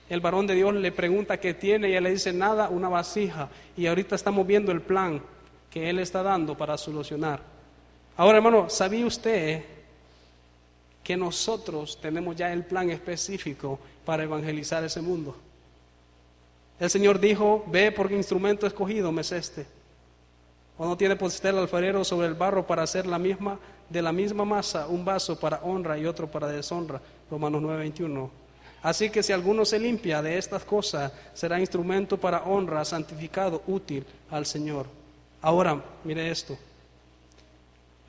El 0.09 0.21
varón 0.21 0.45
de 0.45 0.55
Dios 0.55 0.73
le 0.73 0.91
pregunta 0.91 1.39
qué 1.39 1.53
tiene 1.53 1.87
y 1.87 1.91
ella 1.91 2.01
le 2.01 2.11
dice 2.11 2.33
nada, 2.33 2.69
una 2.69 2.89
vasija. 2.89 3.49
Y 3.75 3.87
ahorita 3.87 4.15
estamos 4.15 4.45
viendo 4.45 4.71
el 4.71 4.81
plan 4.81 5.21
que 5.69 5.89
él 5.89 5.99
está 5.99 6.21
dando 6.21 6.55
para 6.55 6.77
solucionar. 6.77 7.52
Ahora, 8.15 8.37
hermano, 8.37 8.69
¿sabía 8.69 9.05
usted 9.05 9.63
que 11.03 11.17
nosotros 11.17 11.99
tenemos 11.99 12.35
ya 12.35 12.53
el 12.53 12.63
plan 12.63 12.89
específico 12.89 13.79
para 14.05 14.23
evangelizar 14.23 14.83
ese 14.83 15.01
mundo? 15.01 15.35
El 16.79 16.89
Señor 16.89 17.19
dijo, 17.19 17.63
ve 17.67 17.91
porque 17.91 18.15
instrumento 18.15 18.67
escogido 18.67 19.11
me 19.11 19.21
es 19.21 19.31
este. 19.31 19.65
O 20.77 20.85
no 20.85 20.97
tiene 20.97 21.15
pues 21.15 21.43
el 21.43 21.57
alfarero 21.57 22.03
sobre 22.03 22.27
el 22.27 22.33
barro 22.33 22.65
para 22.65 22.83
hacer 22.83 23.05
la 23.05 23.19
misma, 23.19 23.59
de 23.89 24.01
la 24.01 24.11
misma 24.11 24.43
masa, 24.43 24.87
un 24.87 25.05
vaso 25.05 25.39
para 25.39 25.61
honra 25.63 25.97
y 25.97 26.05
otro 26.05 26.29
para 26.29 26.47
deshonra. 26.47 26.99
Romanos 27.29 27.61
9:21. 27.61 28.29
Así 28.81 29.09
que 29.09 29.23
si 29.23 29.31
alguno 29.31 29.65
se 29.65 29.79
limpia 29.79 30.21
de 30.21 30.37
estas 30.37 30.65
cosas, 30.65 31.11
será 31.33 31.59
instrumento 31.59 32.17
para 32.17 32.43
honra, 32.43 32.83
santificado, 32.83 33.61
útil 33.67 34.05
al 34.29 34.45
Señor. 34.45 34.87
Ahora, 35.41 35.81
mire 36.03 36.29
esto. 36.29 36.57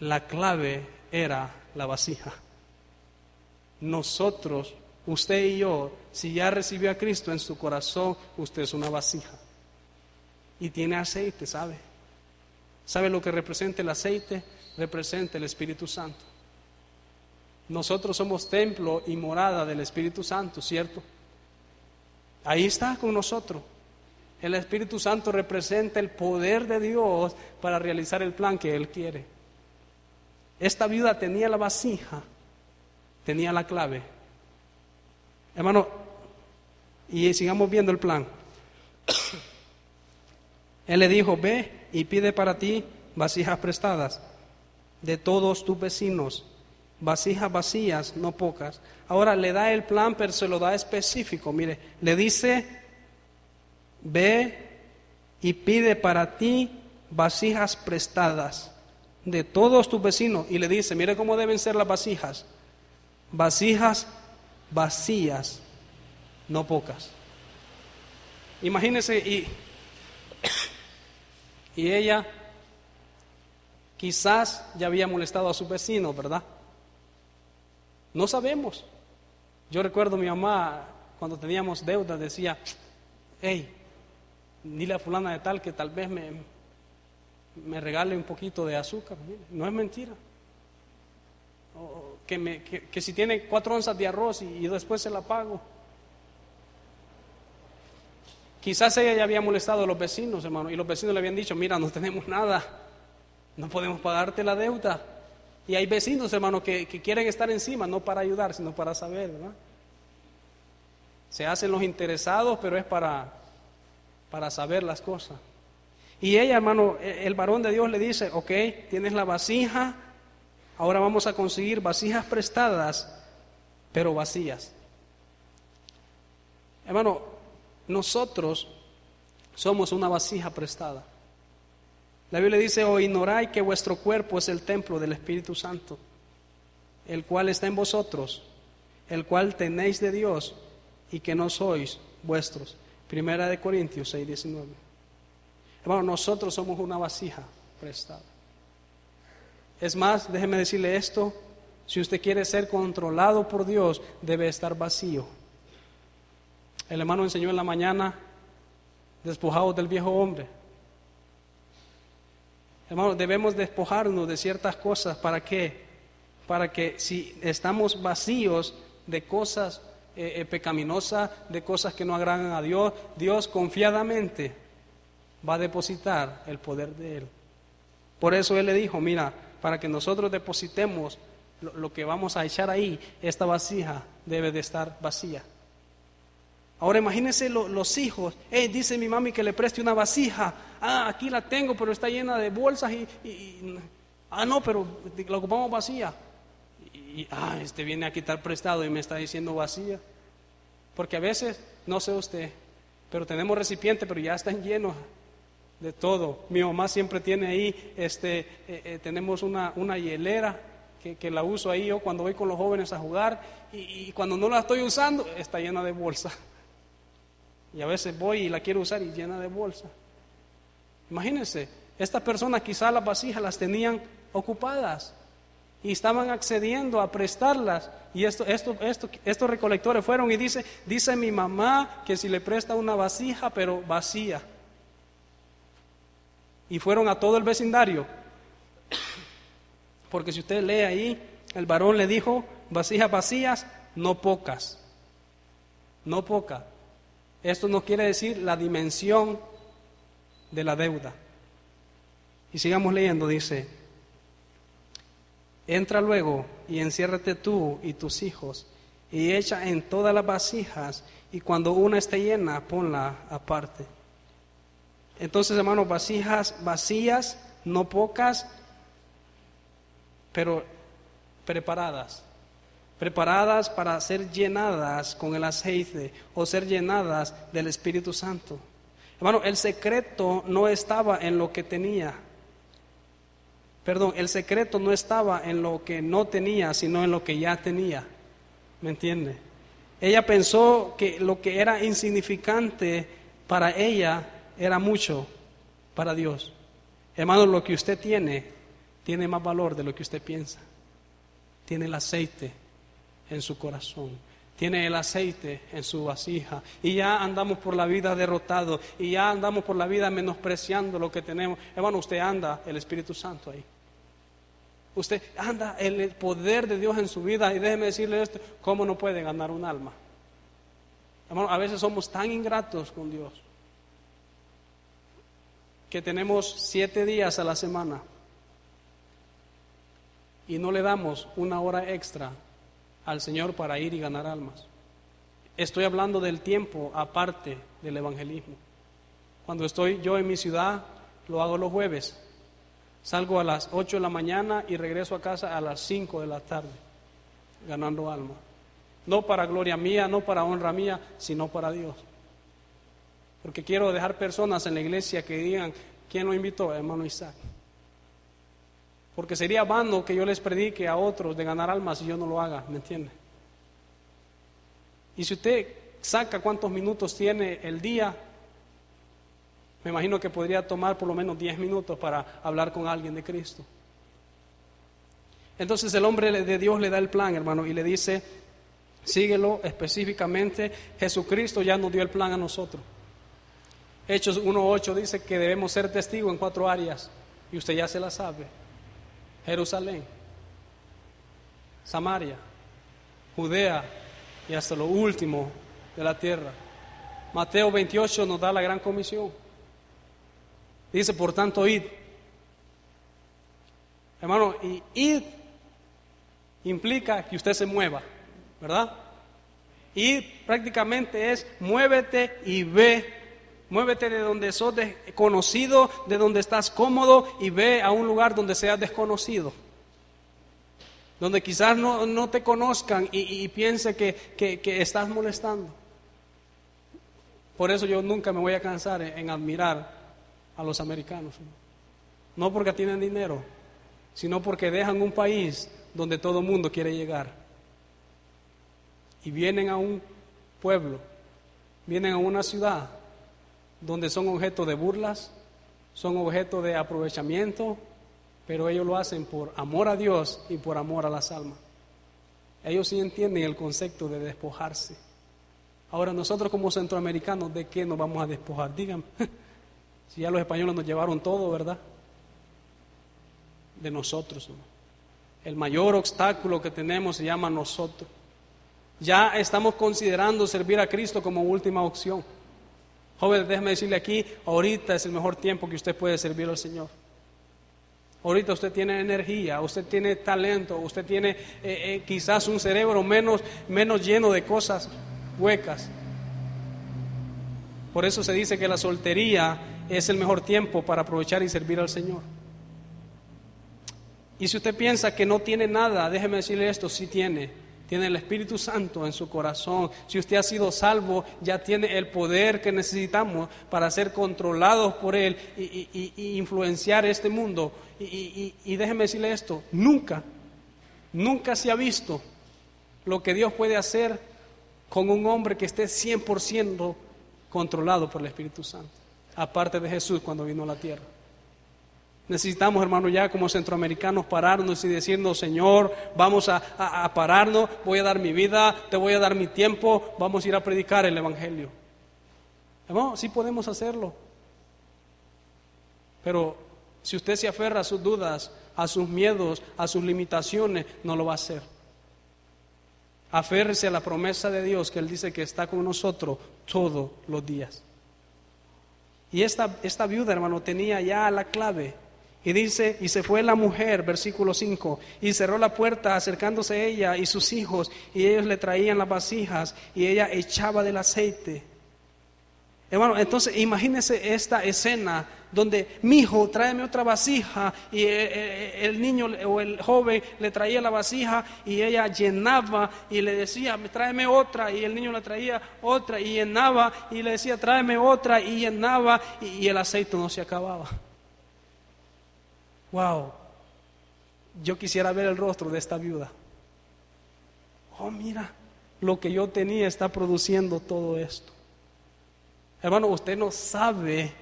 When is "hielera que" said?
209.99-211.31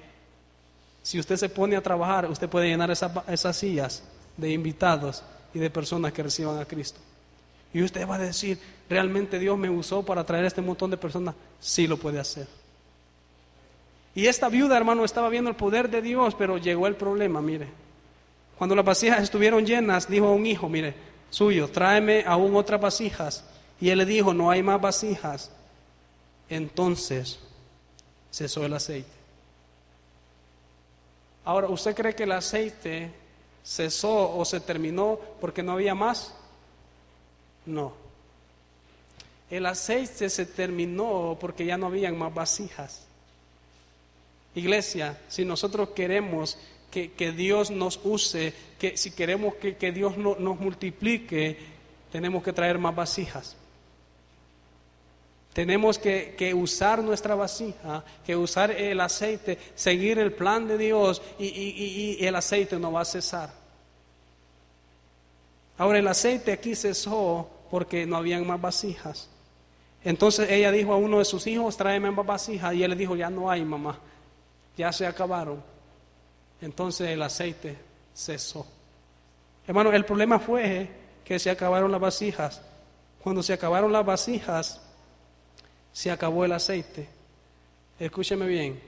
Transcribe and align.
si 1.01 1.19
usted 1.19 1.35
se 1.35 1.49
pone 1.49 1.75
a 1.75 1.81
trabajar, 1.81 2.29
usted 2.29 2.47
puede 2.47 2.67
llenar 2.67 2.91
esas 2.91 3.57
sillas 3.57 4.03
de 4.37 4.51
invitados 4.51 5.23
y 5.51 5.57
de 5.57 5.71
personas 5.71 6.13
que 6.13 6.21
reciban 6.21 6.59
a 6.59 6.65
Cristo. 6.65 6.99
Y 7.73 7.81
usted 7.81 8.07
va 8.07 8.15
a 8.15 8.19
decir, 8.19 8.59
¿realmente 8.87 9.39
Dios 9.39 9.57
me 9.57 9.71
usó 9.71 10.05
para 10.05 10.23
traer 10.23 10.43
a 10.43 10.47
este 10.47 10.61
montón 10.61 10.91
de 10.91 10.97
personas? 10.97 11.33
Sí 11.59 11.87
lo 11.87 11.97
puede 11.97 12.19
hacer. 12.19 12.47
Y 14.13 14.27
esta 14.27 14.47
viuda, 14.47 14.77
hermano, 14.77 15.03
estaba 15.05 15.29
viendo 15.29 15.49
el 15.49 15.55
poder 15.55 15.89
de 15.89 16.03
Dios, 16.03 16.35
pero 16.35 16.59
llegó 16.59 16.85
el 16.85 16.95
problema, 16.95 17.41
mire. 17.41 17.82
Cuando 18.63 18.77
las 18.77 18.85
vasijas 18.85 19.21
estuvieron 19.21 19.65
llenas, 19.65 20.07
dijo 20.07 20.27
a 20.27 20.31
un 20.31 20.45
hijo, 20.45 20.69
mire, 20.69 20.93
suyo, 21.29 21.67
tráeme 21.67 22.23
aún 22.25 22.55
otras 22.55 22.79
vasijas. 22.79 23.43
Y 23.81 23.89
él 23.89 23.97
le 23.97 24.05
dijo, 24.05 24.33
no 24.33 24.49
hay 24.49 24.63
más 24.63 24.79
vasijas. 24.79 25.51
Entonces 26.47 27.39
cesó 28.31 28.63
el 28.63 28.71
aceite. 28.71 29.11
Ahora, 31.43 31.67
¿usted 31.67 31.93
cree 31.93 32.15
que 32.15 32.23
el 32.23 32.31
aceite 32.31 33.11
cesó 33.65 34.33
o 34.33 34.45
se 34.45 34.61
terminó 34.61 35.19
porque 35.41 35.61
no 35.61 35.73
había 35.73 35.93
más? 35.93 36.33
No. 37.65 37.91
El 39.49 39.65
aceite 39.65 40.29
se 40.29 40.45
terminó 40.45 41.37
porque 41.37 41.65
ya 41.65 41.77
no 41.77 41.87
habían 41.87 42.17
más 42.17 42.33
vasijas. 42.33 43.03
Iglesia, 44.55 45.19
si 45.27 45.43
nosotros 45.43 45.89
queremos 45.89 46.57
que, 46.93 47.31
Dios 47.31 47.71
nos 47.71 47.99
use, 48.03 48.53
que 48.77 48.95
si 48.97 49.11
queremos 49.11 49.55
que, 49.55 49.91
Dios 49.91 50.17
nos 50.17 50.59
multiplique, 50.59 51.57
tenemos 52.11 52.43
que 52.43 52.53
traer 52.53 52.77
más 52.77 52.95
vasijas. 52.95 53.55
Tenemos 55.53 55.97
que, 55.97 56.53
usar 56.55 57.01
nuestra 57.03 57.33
vasija, 57.33 58.03
que 58.25 58.35
usar 58.35 58.71
el 58.71 59.01
aceite, 59.01 59.57
seguir 59.75 60.19
el 60.19 60.33
plan 60.33 60.67
de 60.67 60.77
Dios 60.77 61.21
y, 61.39 61.45
y, 61.45 62.25
el 62.25 62.35
aceite 62.35 62.77
no 62.77 62.91
va 62.91 63.01
a 63.01 63.05
cesar. 63.05 63.51
Ahora 65.77 65.97
el 65.97 66.07
aceite 66.07 66.51
aquí 66.51 66.75
cesó 66.75 67.49
porque 67.71 68.05
no 68.05 68.17
habían 68.17 68.45
más 68.45 68.61
vasijas. 68.61 69.29
Entonces 70.03 70.49
ella 70.51 70.71
dijo 70.71 70.93
a 70.93 70.97
uno 70.97 71.17
de 71.17 71.25
sus 71.25 71.47
hijos, 71.47 71.75
tráeme 71.75 72.11
más 72.11 72.25
vasijas. 72.25 72.75
Y 72.75 72.83
él 72.83 72.91
le 72.91 72.95
dijo, 72.95 73.15
ya 73.15 73.31
no 73.31 73.49
hay, 73.49 73.65
mamá, 73.65 73.97
ya 74.77 74.91
se 74.91 75.07
acabaron 75.07 75.72
entonces 76.63 77.09
el 77.09 77.21
aceite 77.21 77.77
cesó. 78.15 78.65
Hermano, 79.67 79.91
el 79.91 80.05
problema 80.05 80.39
fue 80.39 80.89
que 81.25 81.37
se 81.37 81.49
acabaron 81.49 81.91
las 81.91 81.99
vasijas. 81.99 82.61
Cuando 83.21 83.43
se 83.43 83.53
acabaron 83.53 83.91
las 83.91 84.05
vasijas, 84.05 84.81
se 85.91 86.09
acabó 86.09 86.45
el 86.45 86.53
aceite. 86.53 87.07
Escúcheme 87.99 88.47
bien, 88.47 88.79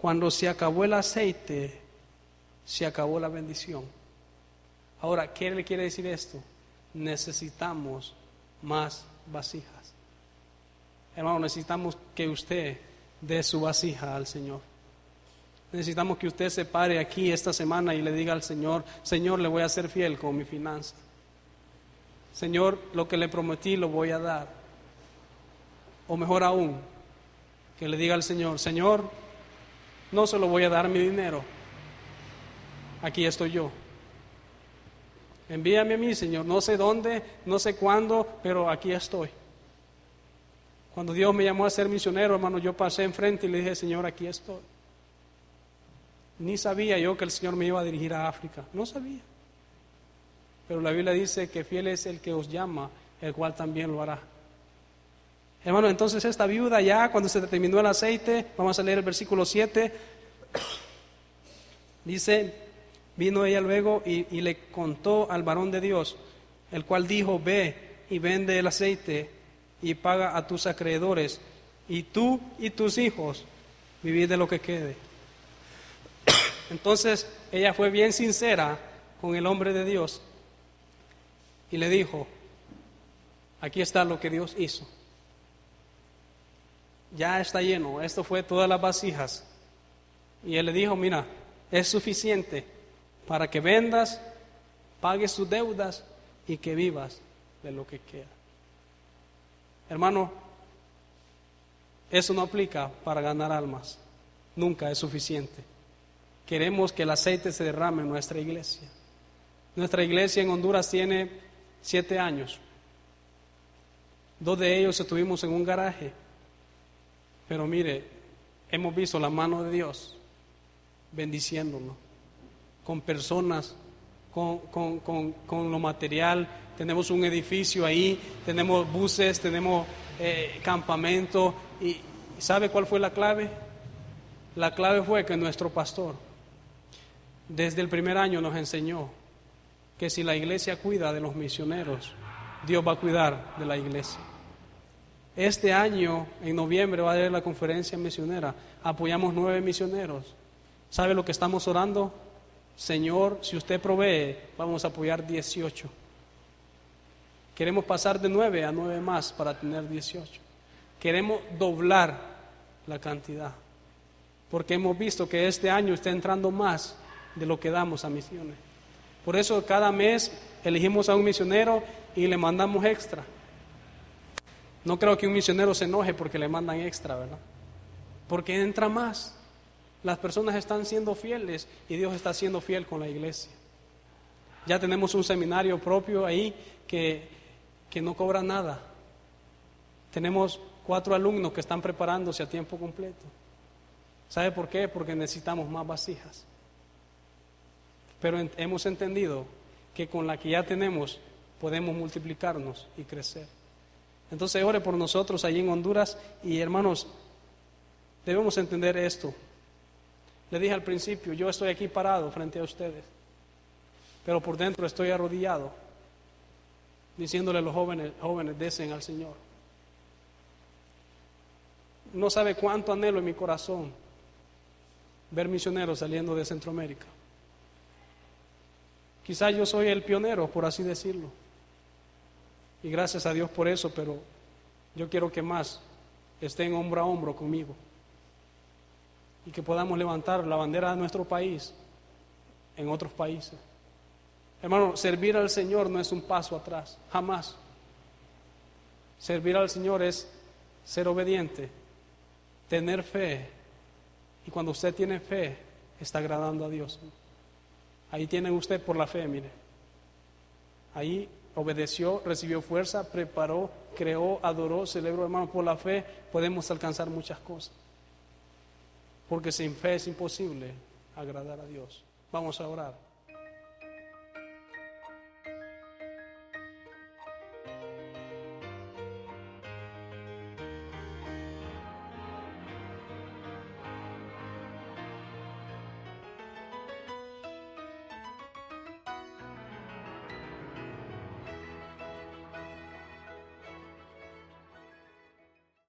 cuando 0.00 0.30
se 0.30 0.48
acabó 0.48 0.84
el 0.84 0.92
aceite, 0.92 1.80
se 2.64 2.86
acabó 2.86 3.18
la 3.18 3.28
bendición. 3.28 3.84
Ahora, 5.00 5.32
¿qué 5.32 5.50
le 5.50 5.64
quiere 5.64 5.84
decir 5.84 6.06
esto? 6.06 6.40
Necesitamos 6.94 8.14
más 8.62 9.04
vasijas. 9.26 9.92
Hermano, 11.16 11.40
necesitamos 11.40 11.98
que 12.14 12.28
usted 12.28 12.78
dé 13.20 13.42
su 13.42 13.60
vasija 13.60 14.14
al 14.14 14.26
Señor. 14.26 14.60
Necesitamos 15.72 16.16
que 16.18 16.28
usted 16.28 16.48
se 16.48 16.64
pare 16.64 16.98
aquí 16.98 17.32
esta 17.32 17.52
semana 17.52 17.94
y 17.94 18.02
le 18.02 18.12
diga 18.12 18.32
al 18.32 18.42
Señor, 18.42 18.84
Señor, 19.02 19.40
le 19.40 19.48
voy 19.48 19.62
a 19.62 19.68
ser 19.68 19.88
fiel 19.88 20.18
con 20.18 20.36
mi 20.36 20.44
finanza. 20.44 20.94
Señor, 22.32 22.78
lo 22.92 23.08
que 23.08 23.16
le 23.16 23.28
prometí 23.28 23.76
lo 23.76 23.88
voy 23.88 24.10
a 24.10 24.18
dar. 24.18 24.48
O 26.08 26.16
mejor 26.16 26.44
aún, 26.44 26.76
que 27.78 27.88
le 27.88 27.96
diga 27.96 28.14
al 28.14 28.22
Señor, 28.22 28.58
Señor, 28.58 29.10
no 30.12 30.26
se 30.26 30.38
lo 30.38 30.46
voy 30.46 30.64
a 30.64 30.68
dar 30.68 30.88
mi 30.88 31.00
dinero. 31.00 31.42
Aquí 33.02 33.26
estoy 33.26 33.50
yo. 33.50 33.70
Envíame 35.48 35.94
a 35.94 35.98
mí, 35.98 36.14
Señor. 36.14 36.44
No 36.44 36.60
sé 36.60 36.76
dónde, 36.76 37.22
no 37.44 37.58
sé 37.58 37.76
cuándo, 37.76 38.26
pero 38.42 38.70
aquí 38.70 38.92
estoy. 38.92 39.30
Cuando 40.94 41.12
Dios 41.12 41.34
me 41.34 41.44
llamó 41.44 41.66
a 41.66 41.70
ser 41.70 41.88
misionero, 41.88 42.34
hermano, 42.34 42.58
yo 42.58 42.72
pasé 42.72 43.04
enfrente 43.04 43.46
y 43.46 43.50
le 43.50 43.58
dije, 43.58 43.74
Señor, 43.74 44.06
aquí 44.06 44.26
estoy. 44.26 44.60
Ni 46.38 46.58
sabía 46.58 46.98
yo 46.98 47.16
que 47.16 47.24
el 47.24 47.30
Señor 47.30 47.56
me 47.56 47.66
iba 47.66 47.80
a 47.80 47.84
dirigir 47.84 48.12
a 48.12 48.28
África. 48.28 48.64
No 48.72 48.84
sabía. 48.84 49.20
Pero 50.68 50.80
la 50.80 50.90
Biblia 50.90 51.12
dice 51.12 51.48
que 51.48 51.64
fiel 51.64 51.88
es 51.88 52.06
el 52.06 52.20
que 52.20 52.32
os 52.32 52.48
llama, 52.48 52.90
el 53.20 53.32
cual 53.32 53.54
también 53.54 53.92
lo 53.92 54.02
hará. 54.02 54.20
Hermano, 55.64 55.88
entonces 55.88 56.24
esta 56.24 56.46
viuda 56.46 56.80
ya 56.80 57.10
cuando 57.10 57.28
se 57.28 57.40
terminó 57.42 57.80
el 57.80 57.86
aceite, 57.86 58.46
vamos 58.56 58.78
a 58.78 58.82
leer 58.82 58.98
el 58.98 59.04
versículo 59.04 59.44
7, 59.44 59.92
dice, 62.04 62.54
vino 63.16 63.44
ella 63.44 63.60
luego 63.60 64.02
y, 64.06 64.22
le 64.40 64.58
contó 64.70 65.30
al 65.30 65.42
varón 65.42 65.70
de 65.70 65.80
Dios, 65.80 66.16
el 66.70 66.84
cual 66.84 67.08
dijo, 67.08 67.40
ve 67.40 67.74
y 68.10 68.20
vende 68.20 68.58
el 68.58 68.66
aceite 68.68 69.30
y 69.82 69.94
paga 69.94 70.36
a 70.36 70.46
tus 70.46 70.66
acreedores, 70.66 71.40
y 71.88 72.04
tú 72.04 72.40
y 72.58 72.70
tus 72.70 72.98
hijos 72.98 73.44
vivid 74.02 74.28
de 74.28 74.36
lo 74.36 74.46
que 74.46 74.60
quede. 74.60 75.05
Entonces 76.70 77.26
ella 77.52 77.72
fue 77.74 77.90
bien 77.90 78.12
sincera 78.12 78.78
con 79.20 79.34
el 79.36 79.46
hombre 79.46 79.72
de 79.72 79.84
Dios 79.84 80.20
y 81.70 81.76
le 81.76 81.88
dijo, 81.88 82.26
aquí 83.60 83.80
está 83.80 84.04
lo 84.04 84.18
que 84.18 84.30
Dios 84.30 84.54
hizo. 84.58 84.86
Ya 87.16 87.40
está 87.40 87.62
lleno, 87.62 88.02
esto 88.02 88.24
fue 88.24 88.42
todas 88.42 88.68
las 88.68 88.80
vasijas. 88.80 89.44
Y 90.44 90.56
él 90.56 90.66
le 90.66 90.72
dijo, 90.72 90.96
mira, 90.96 91.26
es 91.70 91.88
suficiente 91.88 92.64
para 93.26 93.48
que 93.48 93.60
vendas, 93.60 94.20
pagues 95.00 95.34
tus 95.34 95.48
deudas 95.48 96.04
y 96.46 96.58
que 96.58 96.74
vivas 96.74 97.20
de 97.62 97.72
lo 97.72 97.86
que 97.86 98.00
queda. 98.00 98.26
Hermano, 99.88 100.32
eso 102.10 102.32
no 102.34 102.42
aplica 102.42 102.90
para 103.04 103.20
ganar 103.20 103.50
almas. 103.52 103.98
Nunca 104.54 104.90
es 104.90 104.98
suficiente. 104.98 105.75
Queremos 106.46 106.92
que 106.92 107.02
el 107.02 107.10
aceite 107.10 107.52
se 107.52 107.64
derrame 107.64 108.02
en 108.02 108.08
nuestra 108.08 108.38
iglesia. 108.38 108.88
Nuestra 109.74 110.02
iglesia 110.02 110.42
en 110.42 110.50
Honduras 110.50 110.88
tiene 110.90 111.30
siete 111.82 112.18
años. 112.18 112.58
Dos 114.38 114.58
de 114.58 114.78
ellos 114.78 114.98
estuvimos 114.98 115.42
en 115.44 115.50
un 115.50 115.64
garaje. 115.64 116.12
Pero 117.48 117.66
mire, 117.66 118.04
hemos 118.70 118.94
visto 118.94 119.18
la 119.18 119.30
mano 119.30 119.62
de 119.62 119.70
Dios 119.70 120.16
bendiciéndonos 121.12 121.96
con 122.84 123.00
personas, 123.00 123.74
con, 124.32 124.58
con, 125.00 125.70
lo 125.72 125.78
material. 125.78 126.46
Tenemos 126.76 127.10
un 127.10 127.24
edificio 127.24 127.84
ahí, 127.84 128.18
tenemos 128.44 128.90
buses, 128.92 129.40
tenemos 129.40 129.86
eh, 130.20 130.60
campamento. 130.62 131.54
¿Y 131.80 131.96
sabe 132.38 132.68
cuál 132.68 132.86
fue 132.86 133.00
la 133.00 133.10
clave? 133.10 133.50
La 134.54 134.74
clave 134.74 135.02
fue 135.02 135.24
que 135.26 135.36
nuestro 135.36 135.70
pastor, 135.70 136.14
desde 137.48 137.80
el 137.80 137.88
primer 137.88 138.18
año, 138.18 138.40
nos 138.40 138.56
enseñó 138.56 139.10
que 139.98 140.10
si 140.10 140.22
la 140.22 140.36
iglesia 140.36 140.76
cuida 140.76 141.12
de 141.12 141.20
los 141.20 141.34
misioneros, 141.34 142.12
Dios 142.66 142.86
va 142.86 142.92
a 142.92 142.96
cuidar 142.96 143.54
de 143.58 143.66
la 143.66 143.76
iglesia. 143.76 144.20
Este 145.36 145.72
año, 145.72 146.26
en 146.42 146.56
noviembre, 146.56 147.02
va 147.02 147.12
a 147.12 147.14
haber 147.14 147.30
la 147.30 147.42
conferencia 147.42 147.96
misionera. 147.98 148.54
Apoyamos 148.82 149.34
nueve 149.34 149.60
misioneros. 149.60 150.34
¿Sabe 150.90 151.14
lo 151.14 151.24
que 151.24 151.32
estamos 151.32 151.68
orando? 151.68 152.12
Señor, 152.74 153.38
si 153.42 153.56
usted 153.56 153.80
provee, 153.80 154.36
vamos 154.56 154.84
a 154.84 154.88
apoyar 154.88 155.26
18. 155.26 155.88
Queremos 157.54 157.84
pasar 157.84 158.20
de 158.20 158.28
nueve 158.28 158.64
a 158.64 158.72
nueve 158.72 159.00
más 159.00 159.32
para 159.32 159.58
tener 159.58 159.88
18. 159.88 160.40
Queremos 161.00 161.40
doblar 161.58 162.18
la 162.86 162.98
cantidad. 162.98 163.52
Porque 164.50 164.74
hemos 164.74 164.96
visto 164.96 165.28
que 165.28 165.48
este 165.48 165.70
año 165.70 165.94
está 165.94 166.10
entrando 166.10 166.50
más 166.50 166.96
de 167.36 167.46
lo 167.46 167.60
que 167.60 167.70
damos 167.70 168.04
a 168.04 168.10
misiones. 168.10 168.56
Por 169.24 169.36
eso 169.36 169.64
cada 169.64 169.92
mes 169.92 170.32
elegimos 170.64 171.08
a 171.08 171.14
un 171.14 171.24
misionero 171.24 171.82
y 172.14 172.26
le 172.26 172.36
mandamos 172.36 172.84
extra. 172.84 173.24
No 174.84 174.98
creo 174.98 175.16
que 175.16 175.26
un 175.26 175.32
misionero 175.32 175.74
se 175.74 175.84
enoje 175.84 176.14
porque 176.14 176.38
le 176.38 176.48
mandan 176.48 176.80
extra, 176.80 177.16
¿verdad? 177.16 177.38
Porque 178.28 178.60
entra 178.60 178.88
más. 178.88 179.36
Las 180.02 180.18
personas 180.18 180.54
están 180.54 180.86
siendo 180.86 181.14
fieles 181.14 181.66
y 181.88 181.96
Dios 181.96 182.14
está 182.14 182.32
siendo 182.32 182.60
fiel 182.60 182.86
con 182.86 183.00
la 183.00 183.08
iglesia. 183.08 183.50
Ya 184.66 184.78
tenemos 184.78 185.14
un 185.14 185.24
seminario 185.24 185.78
propio 185.78 186.24
ahí 186.24 186.54
que, 186.86 187.28
que 187.90 188.00
no 188.00 188.14
cobra 188.14 188.42
nada. 188.42 188.80
Tenemos 190.12 190.60
cuatro 190.86 191.14
alumnos 191.14 191.52
que 191.52 191.60
están 191.60 191.82
preparándose 191.82 192.42
a 192.42 192.48
tiempo 192.48 192.76
completo. 192.76 193.24
¿Sabe 194.28 194.52
por 194.52 194.68
qué? 194.68 194.88
Porque 194.88 195.14
necesitamos 195.14 195.68
más 195.68 195.86
vasijas. 195.86 196.44
Pero 198.20 198.48
hemos 198.56 198.86
entendido 198.86 199.46
que 199.94 200.08
con 200.08 200.26
la 200.26 200.38
que 200.38 200.50
ya 200.50 200.62
tenemos 200.62 201.18
podemos 201.60 201.94
multiplicarnos 201.94 202.86
y 202.96 203.04
crecer. 203.04 203.46
Entonces 204.30 204.62
ore 204.62 204.80
por 204.80 204.94
nosotros 204.94 205.44
allí 205.44 205.60
en 205.60 205.68
Honduras 205.68 206.18
y 206.42 206.58
hermanos, 206.58 207.06
debemos 208.24 208.58
entender 208.58 208.96
esto. 208.96 209.32
Le 210.50 210.58
dije 210.58 210.74
al 210.74 210.82
principio, 210.82 211.32
yo 211.32 211.48
estoy 211.48 211.70
aquí 211.70 211.88
parado 211.88 212.30
frente 212.30 212.58
a 212.58 212.62
ustedes, 212.62 213.04
pero 214.24 214.40
por 214.40 214.56
dentro 214.56 214.86
estoy 214.86 215.10
arrodillado, 215.10 215.72
diciéndole 217.16 217.58
a 217.58 217.62
los 217.62 217.74
jóvenes, 217.74 218.12
jóvenes, 218.20 218.58
desen 218.58 218.92
al 218.92 219.02
Señor. 219.02 219.34
No 222.12 222.30
sabe 222.30 222.54
cuánto 222.54 222.92
anhelo 222.92 223.18
en 223.18 223.24
mi 223.24 223.34
corazón 223.34 223.92
ver 225.30 225.48
misioneros 225.48 225.98
saliendo 225.98 226.34
de 226.34 226.44
Centroamérica. 226.44 227.06
Quizás 229.26 229.56
yo 229.56 229.66
soy 229.66 229.88
el 229.88 230.04
pionero, 230.04 230.48
por 230.48 230.64
así 230.64 230.84
decirlo. 230.84 231.28
Y 232.80 232.90
gracias 232.90 233.26
a 233.26 233.32
Dios 233.32 233.50
por 233.50 233.66
eso, 233.66 233.92
pero 233.92 234.20
yo 234.94 235.10
quiero 235.10 235.32
que 235.32 235.42
más 235.42 235.80
estén 236.40 236.72
hombro 236.74 237.00
a 237.00 237.04
hombro 237.04 237.34
conmigo. 237.34 237.74
Y 239.44 239.50
que 239.50 239.64
podamos 239.64 239.98
levantar 239.98 240.46
la 240.46 240.54
bandera 240.54 240.92
de 240.92 240.98
nuestro 240.98 241.24
país 241.24 241.74
en 242.76 242.88
otros 242.88 243.10
países. 243.10 243.58
Hermano, 244.62 244.96
servir 244.96 245.36
al 245.36 245.50
Señor 245.50 245.90
no 245.90 245.98
es 245.98 246.12
un 246.12 246.22
paso 246.22 246.54
atrás, 246.54 246.96
jamás. 247.10 247.56
Servir 249.18 249.56
al 249.56 249.68
Señor 249.68 250.04
es 250.04 250.30
ser 250.84 251.08
obediente, 251.08 251.68
tener 252.68 253.02
fe. 253.02 253.50
Y 254.46 254.52
cuando 254.52 254.70
usted 254.70 254.94
tiene 254.94 255.18
fe, 255.18 255.56
está 255.98 256.20
agradando 256.20 256.64
a 256.64 256.68
Dios. 256.68 257.00
Ahí 258.16 258.26
tiene 258.26 258.50
usted 258.50 258.80
por 258.80 258.96
la 258.96 259.06
fe, 259.06 259.28
mire. 259.28 259.50
Ahí 260.94 261.28
obedeció, 261.54 262.22
recibió 262.24 262.62
fuerza, 262.62 263.12
preparó, 263.12 263.70
creó, 263.94 264.40
adoró, 264.42 264.86
celebró, 264.86 265.24
hermano, 265.24 265.52
por 265.52 265.62
la 265.62 265.76
fe 265.76 266.02
podemos 266.32 266.70
alcanzar 266.70 267.10
muchas 267.10 267.38
cosas. 267.40 267.74
Porque 269.28 269.52
sin 269.52 269.74
fe 269.74 269.96
es 269.96 270.06
imposible 270.06 270.72
agradar 271.14 271.60
a 271.60 271.66
Dios. 271.66 272.02
Vamos 272.32 272.58
a 272.58 272.66
orar. 272.66 272.94